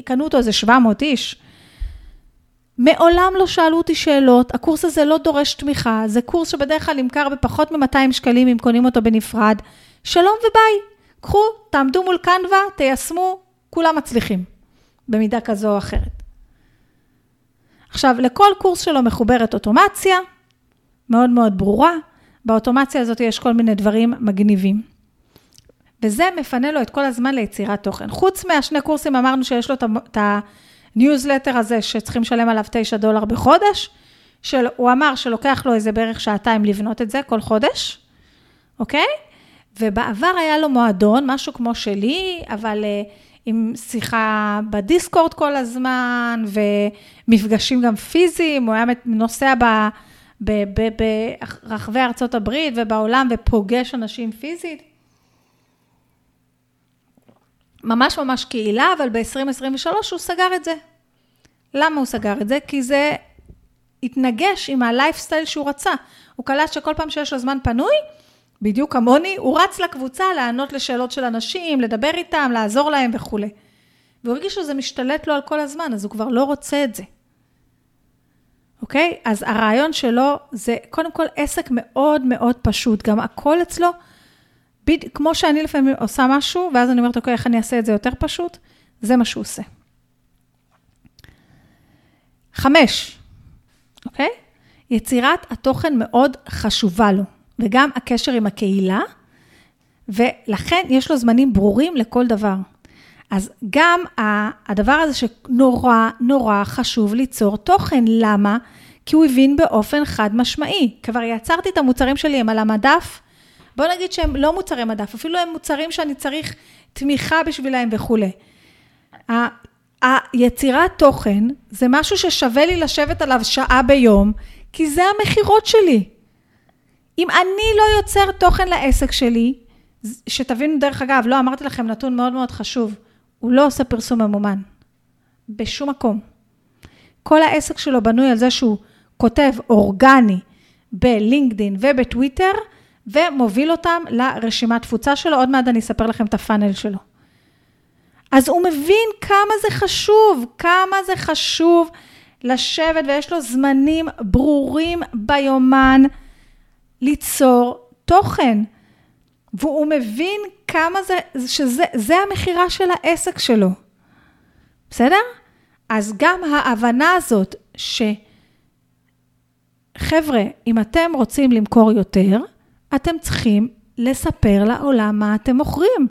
קנו 0.06 0.24
אותו 0.24 0.38
איזה 0.38 0.52
700 0.52 1.02
איש. 1.02 1.36
מעולם 2.78 3.34
לא 3.38 3.48
שאלו 3.48 3.78
אותי 3.78 3.96
שאלות, 3.96 4.56
הקורס 4.56 4.86
הזה 4.86 5.06
לא 5.06 5.18
דורש 5.18 5.54
תמיכה, 5.54 6.04
זה 6.06 6.22
קורס 6.22 6.50
שבדרך 6.50 6.86
כלל 6.86 6.96
נמכר 7.02 7.30
בפחות 7.30 7.72
מ-200 7.72 8.12
שקלים 8.12 8.48
אם 8.48 8.58
קונים 8.58 8.86
אותו 8.86 9.02
בנפרד. 9.02 9.58
שלום 10.04 10.34
וביי, 10.40 10.80
קחו, 11.22 11.42
תעמדו 11.70 12.04
מול 12.04 12.18
קנווה, 12.18 12.58
תיישמו, 12.76 13.40
כולם 13.70 13.96
מצליחים, 13.96 14.44
במידה 15.10 15.42
כזו 15.42 15.72
או 15.72 15.78
אחרת. 15.78 16.24
עכשיו, 17.90 18.16
לכל 18.20 18.52
קורס 18.58 18.82
שלו 18.82 19.02
מחוברת 19.02 19.54
אוטומציה, 19.54 20.18
מאוד 21.10 21.30
מאוד 21.30 21.58
ברורה. 21.58 21.94
באוטומציה 22.46 23.02
הזאת 23.02 23.20
יש 23.20 23.40
כל 23.40 23.54
מיני 23.54 23.76
דברים 23.76 24.14
מגניבים. 24.20 24.82
וזה 26.04 26.24
מפנה 26.40 26.72
לו 26.72 26.82
את 26.82 26.90
כל 26.90 27.06
הזמן 27.06 27.36
ליצירת 27.36 27.84
תוכן. 27.84 28.10
חוץ 28.10 28.46
מהשני 28.46 28.82
קורסים, 28.82 29.16
אמרנו 29.16 29.44
שיש 29.44 29.70
לו 29.70 29.76
את 29.76 30.18
הניוזלטר 30.98 31.58
הזה, 31.58 31.82
שצריכים 31.82 32.22
לשלם 32.22 32.50
עליו 32.50 32.66
9 32.72 32.98
דולר 32.98 33.26
בחודש, 33.26 33.90
שהוא 34.42 34.92
אמר 34.92 35.16
שלוקח 35.16 35.64
לו 35.66 35.74
איזה 35.74 35.92
בערך 35.92 36.20
שעתיים 36.20 36.66
לבנות 36.66 37.02
את 37.02 37.10
זה 37.10 37.22
כל 37.28 37.42
חודש, 37.42 37.98
אוקיי? 38.80 39.06
ובעבר 39.80 40.32
היה 40.40 40.58
לו 40.58 40.70
מועדון, 40.70 41.24
משהו 41.28 41.54
כמו 41.54 41.76
שלי, 41.76 42.42
אבל 42.50 42.84
אה, 42.84 43.10
עם 43.46 43.74
שיחה 43.76 44.60
בדיסקורד 44.70 45.34
כל 45.34 45.56
הזמן, 45.56 46.44
ומפגשים 47.28 47.82
גם 47.82 47.96
פיזיים, 47.96 48.66
הוא 48.66 48.74
היה 48.74 48.86
נוסע 49.06 49.54
ברחבי 50.42 52.00
ארצות 52.00 52.36
הברית 52.36 52.74
ובעולם 52.78 53.28
ופוגש 53.32 53.94
אנשים 53.94 54.32
פיזית. 54.32 54.97
ממש 57.84 58.20
ממש 58.20 58.46
קהילה, 58.46 58.94
אבל 58.98 59.10
ב-2023 59.10 59.88
הוא 60.12 60.20
סגר 60.20 60.56
את 60.56 60.64
זה. 60.64 60.74
למה 61.74 61.98
הוא 61.98 62.06
סגר 62.06 62.34
את 62.42 62.48
זה? 62.48 62.58
כי 62.68 62.84
זה 62.84 63.16
התנגש 64.04 64.70
עם 64.70 64.84
הלייפסטייל 64.84 65.46
שהוא 65.46 65.70
רצה. 65.70 65.92
הוא 66.36 66.46
קלט 66.46 66.74
שכל 66.74 66.94
פעם 66.98 67.10
שיש 67.10 67.34
לו 67.34 67.40
זמן 67.40 67.58
פנוי, 67.64 67.96
בדיוק 68.62 68.94
כמוני, 68.94 69.36
הוא 69.36 69.60
רץ 69.60 69.80
לקבוצה 69.80 70.24
לענות 70.36 70.74
לשאלות 70.74 71.12
של 71.12 71.24
אנשים, 71.24 71.82
לדבר 71.82 72.12
איתם, 72.14 72.52
לעזור 72.54 72.92
להם 72.92 73.12
וכולי. 73.14 73.50
והוא 74.24 74.36
הרגיש 74.36 74.56
שזה 74.56 74.74
משתלט 74.74 75.28
לו 75.28 75.34
על 75.34 75.42
כל 75.42 75.60
הזמן, 75.60 75.94
אז 75.94 76.04
הוא 76.04 76.12
כבר 76.12 76.28
לא 76.28 76.44
רוצה 76.44 76.84
את 76.84 76.96
זה. 76.96 77.04
אוקיי? 78.82 79.18
אז 79.26 79.44
הרעיון 79.44 79.94
שלו 79.94 80.36
זה 80.52 80.76
קודם 80.90 81.12
כל 81.12 81.26
עסק 81.36 81.68
מאוד 81.72 82.22
מאוד 82.22 82.56
פשוט, 82.62 83.04
גם 83.04 83.20
הכל 83.20 83.62
אצלו, 83.62 83.90
כמו 85.14 85.36
שאני 85.36 85.64
לפעמים 85.64 85.96
עושה 86.00 86.28
משהו, 86.30 86.72
ואז 86.74 86.90
אני 86.90 87.00
אומרת, 87.00 87.16
אוקיי, 87.16 87.34
איך 87.34 87.48
אני 87.48 87.58
אעשה 87.58 87.80
את 87.80 87.86
זה 87.86 87.92
יותר 87.92 88.10
פשוט? 88.20 88.58
זה 89.02 89.16
מה 89.16 89.26
שהוא 89.26 89.42
עושה. 89.42 89.62
חמש, 92.54 93.18
אוקיי? 94.06 94.30
יצירת 94.90 95.52
התוכן 95.52 95.98
מאוד 95.98 96.38
חשובה 96.50 97.12
לו. 97.12 97.24
וגם 97.60 97.90
הקשר 97.96 98.32
עם 98.32 98.48
הקהילה, 98.48 99.00
ולכן 100.10 100.82
יש 100.90 101.12
לו 101.12 101.18
זמנים 101.18 101.54
ברורים 101.54 101.96
לכל 101.96 102.28
דבר. 102.28 102.56
אז 103.30 103.52
גם 103.70 104.00
הדבר 104.68 104.92
הזה 104.92 105.14
שנורא 105.14 106.10
נורא 106.20 106.64
חשוב 106.64 107.16
ליצור 107.16 107.58
תוכן, 107.58 108.04
למה? 108.08 108.58
כי 109.06 109.16
הוא 109.16 109.26
הבין 109.26 109.56
באופן 109.56 110.06
חד 110.06 110.36
משמעי. 110.36 110.96
כבר 111.04 111.22
יצרתי 111.22 111.70
את 111.70 111.78
המוצרים 111.78 112.18
שלי, 112.18 112.40
הם 112.40 112.50
על 112.50 112.60
המדף, 112.60 113.22
בוא 113.78 113.86
נגיד 113.96 114.12
שהם 114.12 114.36
לא 114.36 114.56
מוצרי 114.56 114.84
מדף, 114.84 115.14
אפילו 115.14 115.40
הם 115.40 115.50
מוצרים 115.50 115.92
שאני 115.92 116.16
צריך 116.16 116.56
תמיכה 116.94 117.44
בשבילהם 117.44 117.90
וכולי. 117.92 118.32
היצירת 120.02 120.92
תוכן 120.98 121.44
זה 121.70 121.86
משהו 121.90 122.18
ששווה 122.18 122.66
לי 122.66 122.78
לשבת 122.78 123.22
עליו 123.22 123.40
שעה 123.44 123.82
ביום, 123.82 124.32
כי 124.74 124.90
זה 124.90 125.02
המכירות 125.04 125.66
שלי. 125.66 126.04
אם 127.18 127.30
אני 127.30 127.78
לא 127.78 127.98
יוצר 127.98 128.32
תוכן 128.32 128.68
לעסק 128.68 129.12
שלי, 129.12 129.54
שתבינו 130.28 130.80
דרך 130.80 131.02
אגב, 131.02 131.24
לא 131.28 131.40
אמרתי 131.40 131.64
לכם 131.64 131.88
נתון 131.88 132.16
מאוד 132.16 132.34
מאוד 132.34 132.52
חשוב, 132.52 132.96
הוא 133.40 133.52
לא 133.52 133.66
עושה 133.66 133.84
פרסום 133.84 134.22
ממומן, 134.22 134.60
בשום 135.50 135.90
מקום. 135.90 136.20
כל 137.24 137.42
העסק 137.42 137.78
שלו 137.78 138.04
בנוי 138.04 138.30
על 138.30 138.38
זה 138.38 138.52
שהוא 138.52 138.78
כותב 139.18 139.52
אורגני 139.70 140.40
בלינקדין 140.92 141.76
ובטוויטר, 141.80 142.52
ומוביל 143.08 143.72
אותם 143.72 144.04
לרשימת 144.10 144.82
תפוצה 144.82 145.16
שלו, 145.16 145.38
עוד 145.38 145.50
מעט 145.50 145.68
אני 145.68 145.80
אספר 145.80 146.08
לכם 146.08 146.26
את 146.26 146.34
הפאנל 146.34 146.74
שלו. 146.74 146.98
אז 148.32 148.50
הוא 148.50 148.64
מבין 148.64 149.10
כמה 149.22 149.54
זה 149.62 149.68
חשוב, 149.72 150.46
כמה 150.58 150.98
זה 151.06 151.16
חשוב 151.16 151.90
לשבת, 152.44 153.04
ויש 153.08 153.32
לו 153.32 153.42
זמנים 153.42 154.08
ברורים 154.20 155.00
ביומן. 155.14 156.02
ליצור 157.02 157.90
תוכן. 158.06 158.58
והוא 159.54 159.86
מבין 159.86 160.42
כמה 160.68 161.00
זה, 161.04 161.16
שזה 161.48 162.16
המכירה 162.18 162.70
של 162.70 162.84
העסק 162.92 163.40
שלו. 163.40 163.70
בסדר? 164.90 165.22
אז 165.90 166.14
גם 166.18 166.40
ההבנה 166.44 167.12
הזאת 167.14 167.56
שחבר'ה, 169.98 170.44
אם 170.68 170.80
אתם 170.80 171.12
רוצים 171.14 171.52
למכור 171.52 171.92
יותר, 171.92 172.40
אתם 172.96 173.16
צריכים 173.22 173.68
לספר 173.98 174.64
לעולם 174.64 175.20
מה 175.20 175.36
אתם 175.36 175.56
מוכרים. 175.56 176.08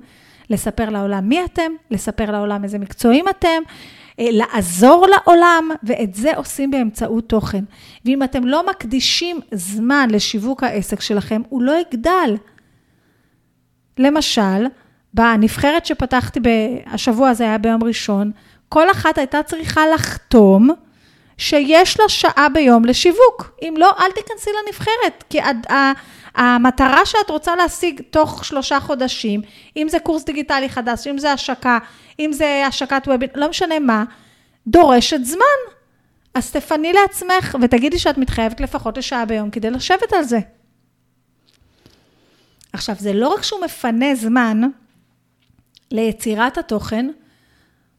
לספר 0.50 0.90
לעולם 0.90 1.28
מי 1.28 1.44
אתם, 1.44 1.72
לספר 1.90 2.30
לעולם 2.30 2.64
איזה 2.64 2.78
מקצועים 2.78 3.24
אתם, 3.28 3.62
אה, 4.20 4.28
לעזור 4.30 5.06
לעולם, 5.06 5.70
ואת 5.82 6.14
זה 6.14 6.36
עושים 6.36 6.70
באמצעות 6.70 7.28
תוכן. 7.28 7.64
ואם 8.04 8.22
אתם 8.22 8.46
לא 8.46 8.66
מקדישים 8.70 9.40
זמן 9.52 10.08
לשיווק 10.10 10.62
העסק 10.62 11.00
שלכם, 11.00 11.42
הוא 11.48 11.62
לא 11.62 11.72
יגדל. 11.80 12.36
למשל, 13.98 14.66
בנבחרת 15.14 15.86
שפתחתי 15.86 16.40
השבוע, 16.86 17.34
זה 17.34 17.44
היה 17.44 17.58
ביום 17.58 17.84
ראשון, 17.84 18.30
כל 18.68 18.90
אחת 18.90 19.18
הייתה 19.18 19.42
צריכה 19.42 19.80
לחתום 19.94 20.70
שיש 21.38 22.00
לה 22.00 22.08
שעה 22.08 22.48
ביום 22.48 22.84
לשיווק. 22.84 23.58
אם 23.62 23.74
לא, 23.78 23.92
אל 23.98 24.10
תיכנסי 24.12 24.50
לנבחרת, 24.62 25.24
כי 25.30 25.38
המטרה 26.34 27.06
שאת 27.06 27.30
רוצה 27.30 27.56
להשיג 27.56 28.00
תוך 28.10 28.44
שלושה 28.44 28.80
חודשים, 28.80 29.40
אם 29.76 29.88
זה 29.88 29.98
קורס 29.98 30.24
דיגיטלי 30.24 30.68
חדש, 30.68 31.06
אם 31.06 31.18
זה 31.18 31.32
השקה, 31.32 31.78
אם 32.20 32.32
זה 32.32 32.64
השקת 32.66 33.02
וובינר, 33.06 33.32
לא 33.34 33.48
משנה 33.48 33.78
מה, 33.78 34.04
דורשת 34.66 35.24
זמן. 35.24 35.76
אז 36.34 36.50
תפני 36.50 36.92
לעצמך 36.92 37.56
ותגידי 37.62 37.98
שאת 37.98 38.18
מתחייבת 38.18 38.60
לפחות 38.60 38.98
לשעה 38.98 39.24
ביום 39.24 39.50
כדי 39.50 39.70
לשבת 39.70 40.12
על 40.12 40.22
זה. 40.22 40.38
עכשיו, 42.72 42.94
זה 42.98 43.12
לא 43.12 43.28
רק 43.28 43.42
שהוא 43.42 43.64
מפנה 43.64 44.14
זמן 44.14 44.60
ליצירת 45.90 46.58
התוכן, 46.58 47.10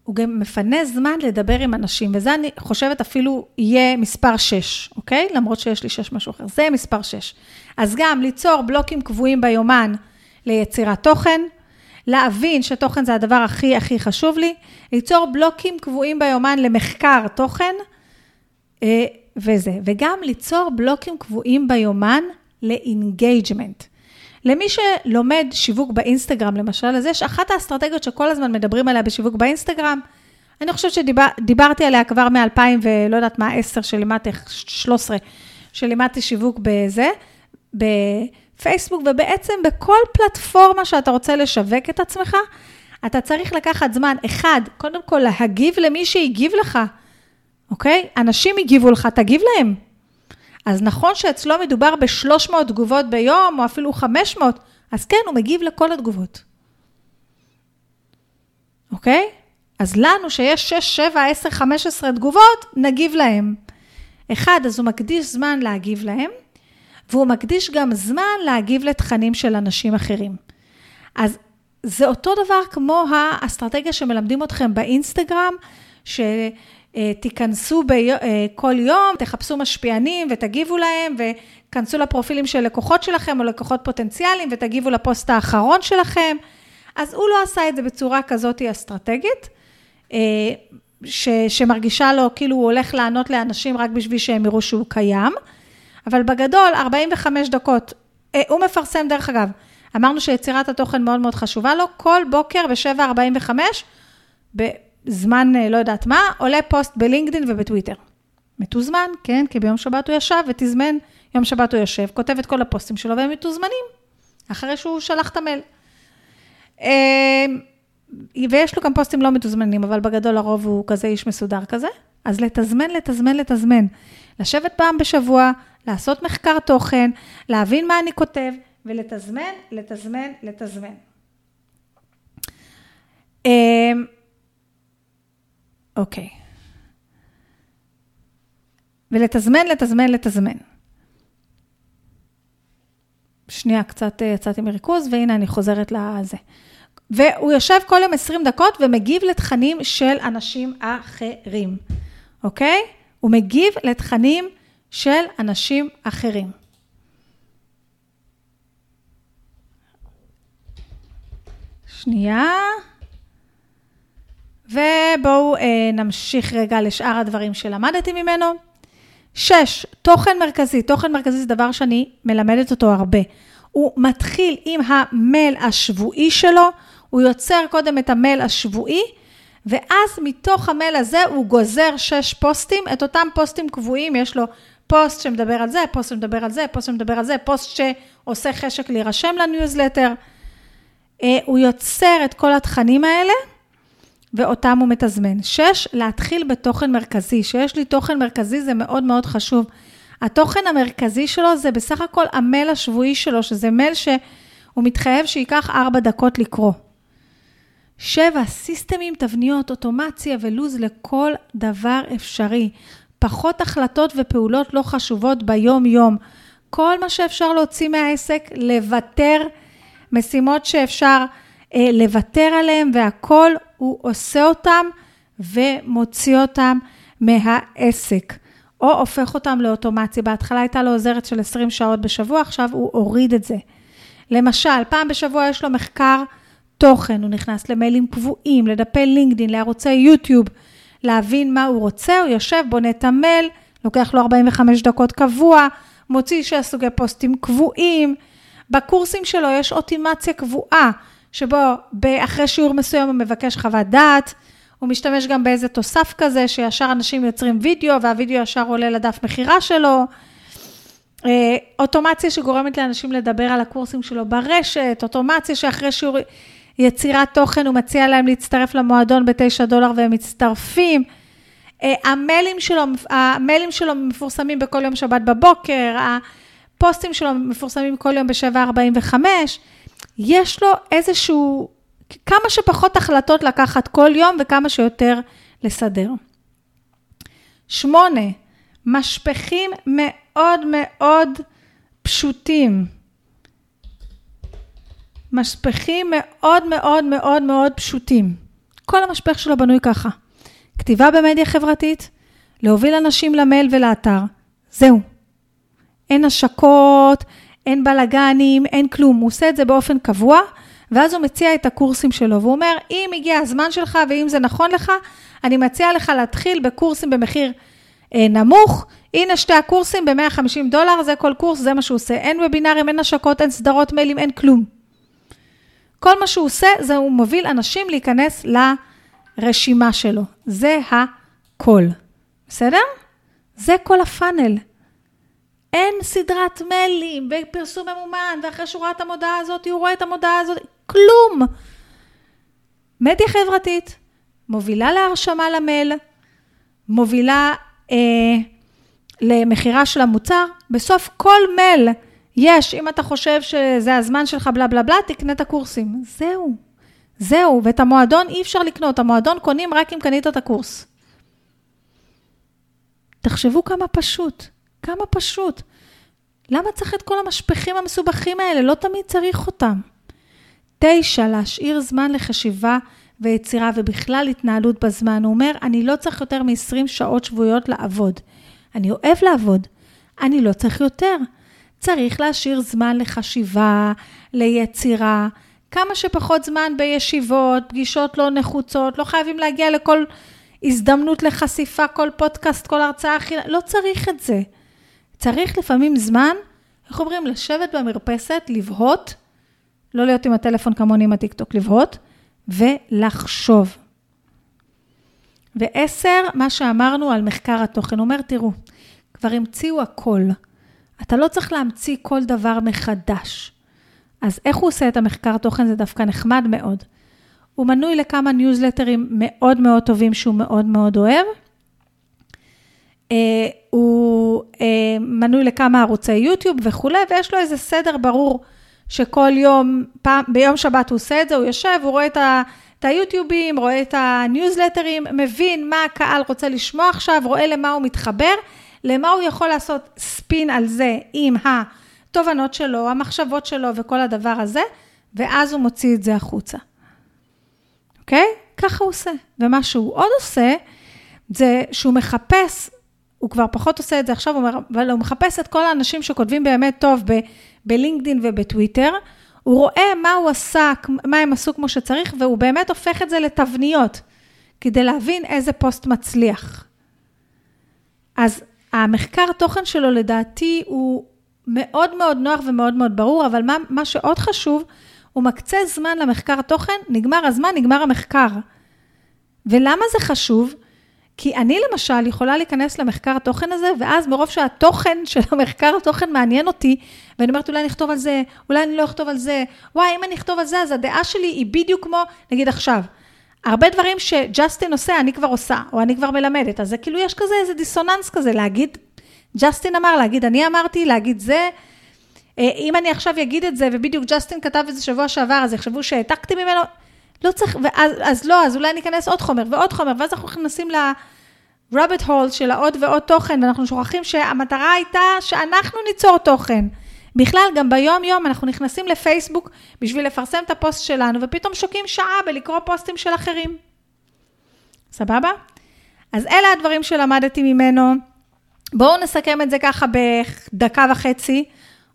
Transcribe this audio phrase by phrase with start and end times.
[0.07, 5.27] הוא גם מפנה זמן לדבר עם אנשים, וזה אני חושבת אפילו יהיה מספר 6, אוקיי?
[5.35, 7.33] למרות שיש לי 6 משהו אחר, זה מספר 6.
[7.77, 9.93] אז גם ליצור בלוקים קבועים ביומן
[10.45, 11.41] ליצירת תוכן,
[12.07, 14.53] להבין שתוכן זה הדבר הכי הכי חשוב לי,
[14.93, 17.75] ליצור בלוקים קבועים ביומן למחקר תוכן,
[18.83, 19.05] אה,
[19.37, 22.23] וזה, וגם ליצור בלוקים קבועים ביומן
[22.63, 23.83] ל engagement.
[24.47, 29.99] למי שלומד שיווק באינסטגרם, למשל, אז יש אחת האסטרטגיות שכל הזמן מדברים עליה בשיווק באינסטגרם.
[30.61, 35.17] אני חושבת שדיברתי שדיבר, עליה כבר מ-2000 ולא יודעת מה, 10 שלימדתי, 13
[35.73, 37.09] שלימדתי שיווק בזה,
[37.73, 42.35] בפייסבוק, ובעצם בכל פלטפורמה שאתה רוצה לשווק את עצמך,
[43.05, 46.79] אתה צריך לקחת זמן, אחד, קודם כל להגיב למי שהגיב לך,
[47.71, 48.07] אוקיי?
[48.17, 49.86] אנשים הגיבו לך, תגיב להם.
[50.67, 54.59] אז נכון שאצלו מדובר ב-300 תגובות ביום, או אפילו 500,
[54.91, 56.43] אז כן, הוא מגיב לכל התגובות.
[58.91, 59.25] אוקיי?
[59.79, 63.55] אז לנו שיש 6, 7, 10, 15 תגובות, נגיב להם.
[64.31, 66.29] אחד, אז הוא מקדיש זמן להגיב להם,
[67.09, 70.35] והוא מקדיש גם זמן להגיב לתכנים של אנשים אחרים.
[71.15, 71.37] אז
[71.83, 75.53] זה אותו דבר כמו האסטרטגיה שמלמדים אתכם באינסטגרם,
[76.05, 76.19] ש...
[76.97, 83.45] אה, תיכנסו אה, כל יום, תחפשו משפיענים ותגיבו להם, וכנסו לפרופילים של לקוחות שלכם או
[83.45, 86.37] לקוחות פוטנציאליים ותגיבו לפוסט האחרון שלכם.
[86.95, 89.49] אז הוא לא עשה את זה בצורה כזאת אסטרטגית,
[91.05, 95.33] ש, שמרגישה לו כאילו הוא הולך לענות לאנשים רק בשביל שהם יראו שהוא קיים,
[96.07, 97.93] אבל בגדול, 45 דקות,
[98.49, 99.49] הוא מפרסם דרך אגב,
[99.95, 103.49] אמרנו שיצירת התוכן מאוד מאוד חשובה לו, כל בוקר ב-7.45,
[105.07, 107.93] בזמן, אה, לא יודעת מה, עולה פוסט בלינקדאין ובטוויטר.
[108.59, 110.95] מתוזמן, כן, כי ביום שבת הוא ישב ותזמן,
[111.35, 113.85] יום שבת הוא יושב, כותב את כל הפוסטים שלו והם מתוזמנים,
[114.51, 115.59] אחרי שהוא שלח את המייל.
[116.81, 117.59] אמ,
[118.49, 121.87] ויש לו גם פוסטים לא מתוזמנים, אבל בגדול הרוב הוא כזה איש מסודר כזה.
[122.25, 123.85] אז לתזמן, לתזמן, לתזמן.
[124.39, 125.51] לשבת פעם בשבוע,
[125.87, 127.11] לעשות מחקר תוכן,
[127.49, 128.51] להבין מה אני כותב,
[128.85, 130.93] ולתזמן, לתזמן, לתזמן.
[135.97, 136.29] אוקיי.
[139.11, 140.57] ולתזמן, לתזמן, לתזמן.
[143.49, 146.37] שנייה, קצת אה, יצאתי מריכוז, והנה אני חוזרת לזה.
[147.09, 151.77] והוא יושב כל יום 20 דקות ומגיב לתכנים של אנשים אחרים,
[152.43, 152.81] אוקיי?
[153.19, 154.49] הוא מגיב לתכנים
[154.91, 156.51] של אנשים אחרים.
[161.87, 162.51] שנייה.
[164.69, 165.61] ובואו אה,
[165.93, 168.45] נמשיך רגע לשאר הדברים שלמדתי ממנו.
[169.33, 170.81] שש, תוכן מרכזי.
[170.81, 173.19] תוכן מרכזי זה דבר שאני מלמדת אותו הרבה.
[173.71, 176.69] הוא מתחיל עם המייל השבועי שלו,
[177.09, 179.01] הוא יוצר קודם את המייל השבועי,
[179.65, 184.43] ואז מתוך המייל הזה הוא גוזר שש פוסטים, את אותם פוסטים קבועים, יש לו
[184.87, 188.89] פוסט שמדבר על זה, פוסט שמדבר על זה, פוסט שמדבר על זה, פוסט שעושה חשק
[188.89, 190.13] להירשם לניוזלטר.
[191.23, 193.33] אה, הוא יוצר את כל התכנים האלה,
[194.33, 195.43] ואותם הוא מתזמן.
[195.43, 197.43] שש, להתחיל בתוכן מרכזי.
[197.43, 199.65] שיש לי תוכן מרכזי זה מאוד מאוד חשוב.
[200.21, 204.17] התוכן המרכזי שלו זה בסך הכל המייל השבועי שלו, שזה מייל שהוא
[204.77, 206.73] מתחייב שייקח ארבע דקות לקרוא.
[207.97, 212.69] שבע, סיסטמים, תבניות, אוטומציה ולוז לכל דבר אפשרי.
[213.19, 216.17] פחות החלטות ופעולות לא חשובות ביום-יום.
[216.69, 219.41] כל מה שאפשר להוציא מהעסק, לוותר.
[220.11, 221.25] משימות שאפשר
[221.75, 224.85] אה, לוותר עליהן, והכל הוא עושה אותם
[225.39, 226.77] ומוציא אותם
[227.21, 228.33] מהעסק,
[228.81, 230.23] או הופך אותם לאוטומציה.
[230.23, 233.55] בהתחלה הייתה לו עוזרת של 20 שעות בשבוע, עכשיו הוא הוריד את זה.
[234.31, 236.23] למשל, פעם בשבוע יש לו מחקר
[236.77, 240.45] תוכן, הוא נכנס למיילים קבועים, לדפי לינקדאין, לערוצי יוטיוב,
[241.03, 243.49] להבין מה הוא רוצה, הוא יושב, בונה את המייל,
[243.85, 245.67] לוקח לו 45 דקות קבוע,
[246.09, 248.15] מוציא שש סוגי פוסטים קבועים,
[248.69, 250.91] בקורסים שלו יש אוטימציה קבועה,
[251.31, 251.57] שבו
[252.19, 254.33] אחרי שיעור מסוים הוא מבקש חוות דעת,
[254.79, 259.61] הוא משתמש גם באיזה תוסף כזה, שישר אנשים יוצרים וידאו, והווידאו ישר עולה לדף מכירה
[259.61, 260.05] שלו.
[261.25, 266.17] אה, אוטומציה שגורמת לאנשים לדבר על הקורסים שלו ברשת, אוטומציה שאחרי שיעור
[266.79, 271.03] יצירת תוכן הוא מציע להם להצטרף למועדון ב-9 דולר והם מצטרפים.
[271.83, 275.95] אה, המיילים שלו, המיילים שלו מפורסמים בכל יום שבת בבוקר,
[276.77, 279.13] הפוסטים שלו מפורסמים כל יום ב-7.45,
[280.17, 281.69] יש לו איזשהו,
[282.25, 285.19] כמה שפחות החלטות לקחת כל יום וכמה שיותר
[285.63, 286.11] לסדר.
[287.67, 288.21] שמונה,
[288.85, 291.29] משפכים מאוד מאוד
[292.01, 292.85] פשוטים.
[295.31, 298.35] משפכים מאוד מאוד מאוד מאוד פשוטים.
[298.85, 300.09] כל המשפך שלו בנוי ככה.
[300.79, 302.09] כתיבה במדיה חברתית,
[302.63, 304.19] להוביל אנשים למייל ולאתר.
[304.71, 305.01] זהו.
[306.09, 307.23] אין השקות,
[307.67, 309.17] אין בלאגנים, אין כלום.
[309.17, 310.39] הוא עושה את זה באופן קבוע,
[310.91, 312.41] ואז הוא מציע את הקורסים שלו.
[312.41, 314.91] והוא אומר, אם הגיע הזמן שלך ואם זה נכון לך,
[315.43, 317.51] אני מציע לך להתחיל בקורסים במחיר
[318.15, 318.85] אה, נמוך.
[319.13, 322.13] הנה שתי הקורסים ב-150 דולר, זה כל קורס, זה מה שהוא עושה.
[322.13, 324.63] אין וובינארים, אין השקות, אין סדרות מיילים, אין כלום.
[325.99, 328.45] כל מה שהוא עושה, זה הוא מוביל אנשים להיכנס
[329.37, 330.21] לרשימה שלו.
[330.45, 331.83] זה הכל.
[332.47, 332.81] בסדר?
[333.55, 334.57] זה כל הפאנל.
[335.77, 340.39] אין סדרת מיילים ופרסום ממומן, ואחרי שהוא ראה את המודעה הזאת, הוא רואה את המודעה
[340.39, 341.41] הזאת, כלום.
[343.01, 343.95] מדיה חברתית,
[344.49, 345.93] מובילה להרשמה למייל,
[346.89, 347.53] מובילה
[347.91, 347.97] אה,
[349.21, 350.45] למכירה של המוצר.
[350.69, 351.89] בסוף כל מייל
[352.35, 356.03] יש, אם אתה חושב שזה הזמן שלך, בלה בלה בלה, תקנה את הקורסים.
[356.17, 356.55] זהו,
[357.19, 357.61] זהו.
[357.63, 360.87] ואת המועדון אי אפשר לקנות, המועדון קונים רק אם קנית את הקורס.
[363.21, 364.56] תחשבו כמה פשוט.
[364.87, 365.61] כמה פשוט.
[366.49, 368.61] למה צריך את כל המשפכים המסובכים האלה?
[368.61, 369.81] לא תמיד צריך אותם.
[370.79, 372.77] תשע, להשאיר זמן לחשיבה
[373.21, 375.23] ויצירה ובכלל התנהלות בזמן.
[375.23, 378.19] הוא אומר, אני לא צריך יותר מ-20 שעות שבועיות לעבוד.
[378.75, 379.67] אני אוהב לעבוד,
[380.21, 381.17] אני לא צריך יותר.
[381.79, 383.93] צריך להשאיר זמן לחשיבה,
[384.33, 385.27] ליצירה,
[385.71, 390.03] כמה שפחות זמן בישיבות, פגישות לא נחוצות, לא חייבים להגיע לכל
[390.63, 393.17] הזדמנות לחשיפה, כל פודקאסט, כל הרצאה,
[393.47, 394.41] לא צריך את זה.
[395.19, 396.35] צריך לפעמים זמן,
[396.89, 399.13] איך אומרים, לשבת במרפסת, לבהות,
[399.93, 401.97] לא להיות עם הטלפון כמוני עם הטיקטוק, לבהות,
[402.47, 403.77] ולחשוב.
[405.55, 408.51] ועשר, מה שאמרנו על מחקר התוכן, אומר, תראו,
[409.13, 410.21] כבר המציאו הכל.
[411.01, 413.51] אתה לא צריך להמציא כל דבר מחדש.
[414.21, 415.67] אז איך הוא עושה את המחקר תוכן?
[415.67, 416.83] זה דווקא נחמד מאוד.
[417.55, 421.25] הוא מנוי לכמה ניוזלטרים מאוד מאוד טובים שהוא מאוד מאוד אוהב.
[423.09, 423.13] Uh,
[423.69, 424.57] הוא uh,
[424.99, 428.43] מנוי לכמה ערוצי יוטיוב וכולי, ויש לו איזה סדר ברור
[428.89, 432.41] שכל יום, פעם, ביום שבת הוא עושה את זה, הוא יושב, הוא רואה את, ה,
[432.79, 438.33] את היוטיובים, רואה את הניוזלטרים, מבין מה הקהל רוצה לשמוע עכשיו, רואה למה הוא מתחבר,
[438.83, 444.61] למה הוא יכול לעשות ספין על זה עם התובנות שלו, המחשבות שלו וכל הדבר הזה,
[445.15, 446.57] ואז הוא מוציא את זה החוצה.
[447.99, 448.27] אוקיי?
[448.57, 449.11] ככה הוא עושה.
[449.39, 450.53] ומה שהוא עוד עושה,
[451.29, 452.69] זה שהוא מחפש,
[453.19, 454.35] הוא כבר פחות עושה את זה עכשיו,
[454.73, 457.19] אבל הוא מחפש את כל האנשים שכותבים באמת טוב ב,
[457.65, 458.91] בלינקדין ובטוויטר,
[459.43, 460.73] הוא רואה מה הוא עשה,
[461.05, 464.01] מה הם עשו כמו שצריך, והוא באמת הופך את זה לתבניות,
[464.61, 466.65] כדי להבין איזה פוסט מצליח.
[468.17, 468.43] אז
[468.73, 471.05] המחקר תוכן שלו לדעתי הוא
[471.47, 474.63] מאוד מאוד נוח ומאוד מאוד ברור, אבל מה, מה שעוד חשוב,
[475.13, 478.27] הוא מקצה זמן למחקר תוכן, נגמר הזמן, נגמר המחקר.
[479.45, 480.53] ולמה זה חשוב?
[481.17, 486.47] כי אני למשל יכולה להיכנס למחקר התוכן הזה, ואז מרוב שהתוכן של המחקר התוכן מעניין
[486.47, 486.75] אותי,
[487.19, 489.43] ואני אומרת, אולי אני אכתוב על זה, אולי אני לא אכתוב על זה,
[489.75, 492.81] וואי, אם אני אכתוב על זה, אז הדעה שלי היא בדיוק כמו, נגיד עכשיו,
[493.45, 497.13] הרבה דברים שג'סטין עושה, אני כבר עושה, או אני כבר מלמדת, אז זה כאילו יש
[497.13, 498.77] כזה איזה דיסוננס כזה, להגיד,
[499.37, 501.49] ג'סטין אמר, להגיד אני אמרתי, להגיד זה.
[502.39, 505.53] אה, אם אני עכשיו אגיד את זה, ובדיוק ג'סטין כתב את זה שבוע שעבר, אז
[505.53, 506.61] יחשבו שהעתקתי ממנו,
[507.23, 510.71] לא צריך, ואז, אז לא, אז אולי ניכנס עוד חומר ועוד חומר, ואז אנחנו נכנסים
[510.71, 516.65] ל-rabbit hole של העוד ועוד תוכן, ואנחנו שוכחים שהמטרה הייתה שאנחנו ניצור תוכן.
[517.15, 519.49] בכלל, גם ביום-יום אנחנו נכנסים לפייסבוק
[519.81, 523.57] בשביל לפרסם את הפוסט שלנו, ופתאום שוקעים שעה בלקרוא פוסטים של אחרים.
[524.91, 525.29] סבבה?
[526.13, 527.93] אז אלה הדברים שלמדתי ממנו.
[528.73, 529.85] בואו נסכם את זה ככה
[530.53, 531.45] בדקה וחצי,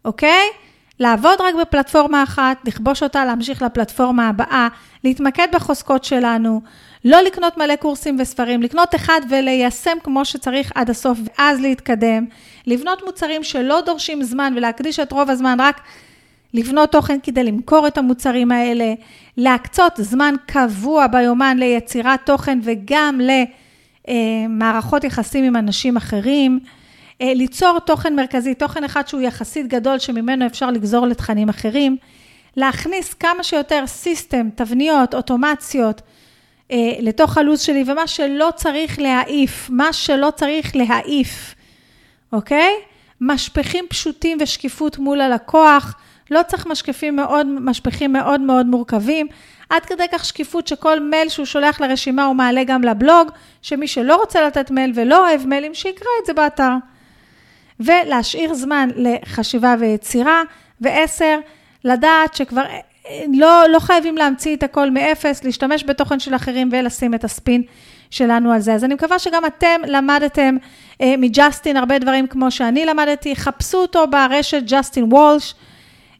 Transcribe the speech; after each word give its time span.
אוקיי? 0.04 0.44
לעבוד 1.00 1.40
רק 1.40 1.54
בפלטפורמה 1.60 2.22
אחת, 2.22 2.56
לכבוש 2.64 3.02
אותה, 3.02 3.24
להמשיך 3.24 3.62
לפלטפורמה 3.62 4.28
הבאה, 4.28 4.68
להתמקד 5.04 5.48
בחוזקות 5.52 6.04
שלנו, 6.04 6.60
לא 7.04 7.20
לקנות 7.20 7.56
מלא 7.56 7.76
קורסים 7.76 8.16
וספרים, 8.20 8.62
לקנות 8.62 8.94
אחד 8.94 9.20
וליישם 9.30 9.98
כמו 10.04 10.24
שצריך 10.24 10.72
עד 10.74 10.90
הסוף, 10.90 11.18
ואז 11.24 11.60
להתקדם, 11.60 12.26
לבנות 12.66 13.02
מוצרים 13.04 13.44
שלא 13.44 13.80
דורשים 13.80 14.22
זמן 14.22 14.52
ולהקדיש 14.56 15.00
את 15.00 15.12
רוב 15.12 15.30
הזמן 15.30 15.56
רק 15.60 15.80
לבנות 16.54 16.92
תוכן 16.92 17.18
כדי 17.22 17.44
למכור 17.44 17.86
את 17.86 17.98
המוצרים 17.98 18.52
האלה, 18.52 18.94
להקצות 19.36 19.92
זמן 19.96 20.34
קבוע 20.46 21.06
ביומן 21.06 21.56
ליצירת 21.58 22.20
תוכן 22.26 22.58
וגם 22.62 23.20
למערכות 24.08 25.04
יחסים 25.04 25.44
עם 25.44 25.56
אנשים 25.56 25.96
אחרים. 25.96 26.60
אה, 27.20 27.34
ליצור 27.34 27.78
תוכן 27.78 28.16
מרכזי, 28.16 28.54
תוכן 28.54 28.84
אחד 28.84 29.08
שהוא 29.08 29.20
יחסית 29.20 29.66
גדול, 29.66 29.98
שממנו 29.98 30.46
אפשר 30.46 30.70
לגזור 30.70 31.06
לתכנים 31.06 31.48
אחרים, 31.48 31.96
להכניס 32.56 33.14
כמה 33.14 33.42
שיותר 33.42 33.84
סיסטם, 33.86 34.48
תבניות, 34.54 35.14
אוטומציות, 35.14 36.02
אה, 36.70 36.76
לתוך 37.00 37.38
הלו"ז 37.38 37.60
שלי, 37.60 37.84
ומה 37.86 38.06
שלא 38.06 38.48
צריך 38.56 38.98
להעיף, 38.98 39.70
מה 39.70 39.92
שלא 39.92 40.28
צריך 40.36 40.76
להעיף, 40.76 41.54
אוקיי? 42.32 42.72
משפכים 43.20 43.84
פשוטים 43.88 44.38
ושקיפות 44.40 44.98
מול 44.98 45.20
הלקוח, 45.20 45.94
לא 46.30 46.40
צריך 46.46 46.66
משקפים 46.66 47.16
מאוד, 47.16 47.46
משפכים 47.46 48.12
מאוד 48.12 48.40
מאוד 48.40 48.66
מורכבים, 48.66 49.26
עד 49.70 49.84
כדי 49.84 50.04
כך 50.12 50.24
שקיפות 50.24 50.66
שכל 50.66 51.00
מייל 51.00 51.28
שהוא 51.28 51.46
שולח 51.46 51.80
לרשימה 51.80 52.24
הוא 52.24 52.36
מעלה 52.36 52.64
גם 52.64 52.82
לבלוג, 52.82 53.30
שמי 53.62 53.88
שלא 53.88 54.16
רוצה 54.16 54.46
לתת 54.46 54.70
מייל 54.70 54.92
ולא 54.94 55.28
אוהב 55.28 55.46
מיילים, 55.46 55.74
שיקרא 55.74 56.08
את 56.20 56.26
זה 56.26 56.32
באתר. 56.32 56.72
ולהשאיר 57.84 58.54
זמן 58.54 58.88
לחשיבה 58.96 59.74
ויצירה, 59.78 60.42
ועשר, 60.80 61.38
לדעת 61.84 62.34
שכבר 62.34 62.62
לא, 63.34 63.64
לא 63.68 63.78
חייבים 63.78 64.16
להמציא 64.16 64.56
את 64.56 64.62
הכל 64.62 64.90
מאפס, 64.90 65.44
להשתמש 65.44 65.84
בתוכן 65.84 66.20
של 66.20 66.34
אחרים 66.34 66.68
ולשים 66.72 67.14
את 67.14 67.24
הספין 67.24 67.62
שלנו 68.10 68.52
על 68.52 68.60
זה. 68.60 68.74
אז 68.74 68.84
אני 68.84 68.94
מקווה 68.94 69.18
שגם 69.18 69.46
אתם 69.46 69.80
למדתם 69.86 70.56
אה, 71.00 71.14
מג'סטין 71.18 71.76
הרבה 71.76 71.98
דברים 71.98 72.26
כמו 72.26 72.50
שאני 72.50 72.86
למדתי, 72.86 73.36
חפשו 73.36 73.78
אותו 73.78 74.06
ברשת 74.10 74.62
ג'סטין 74.66 75.12
וולש, 75.12 75.54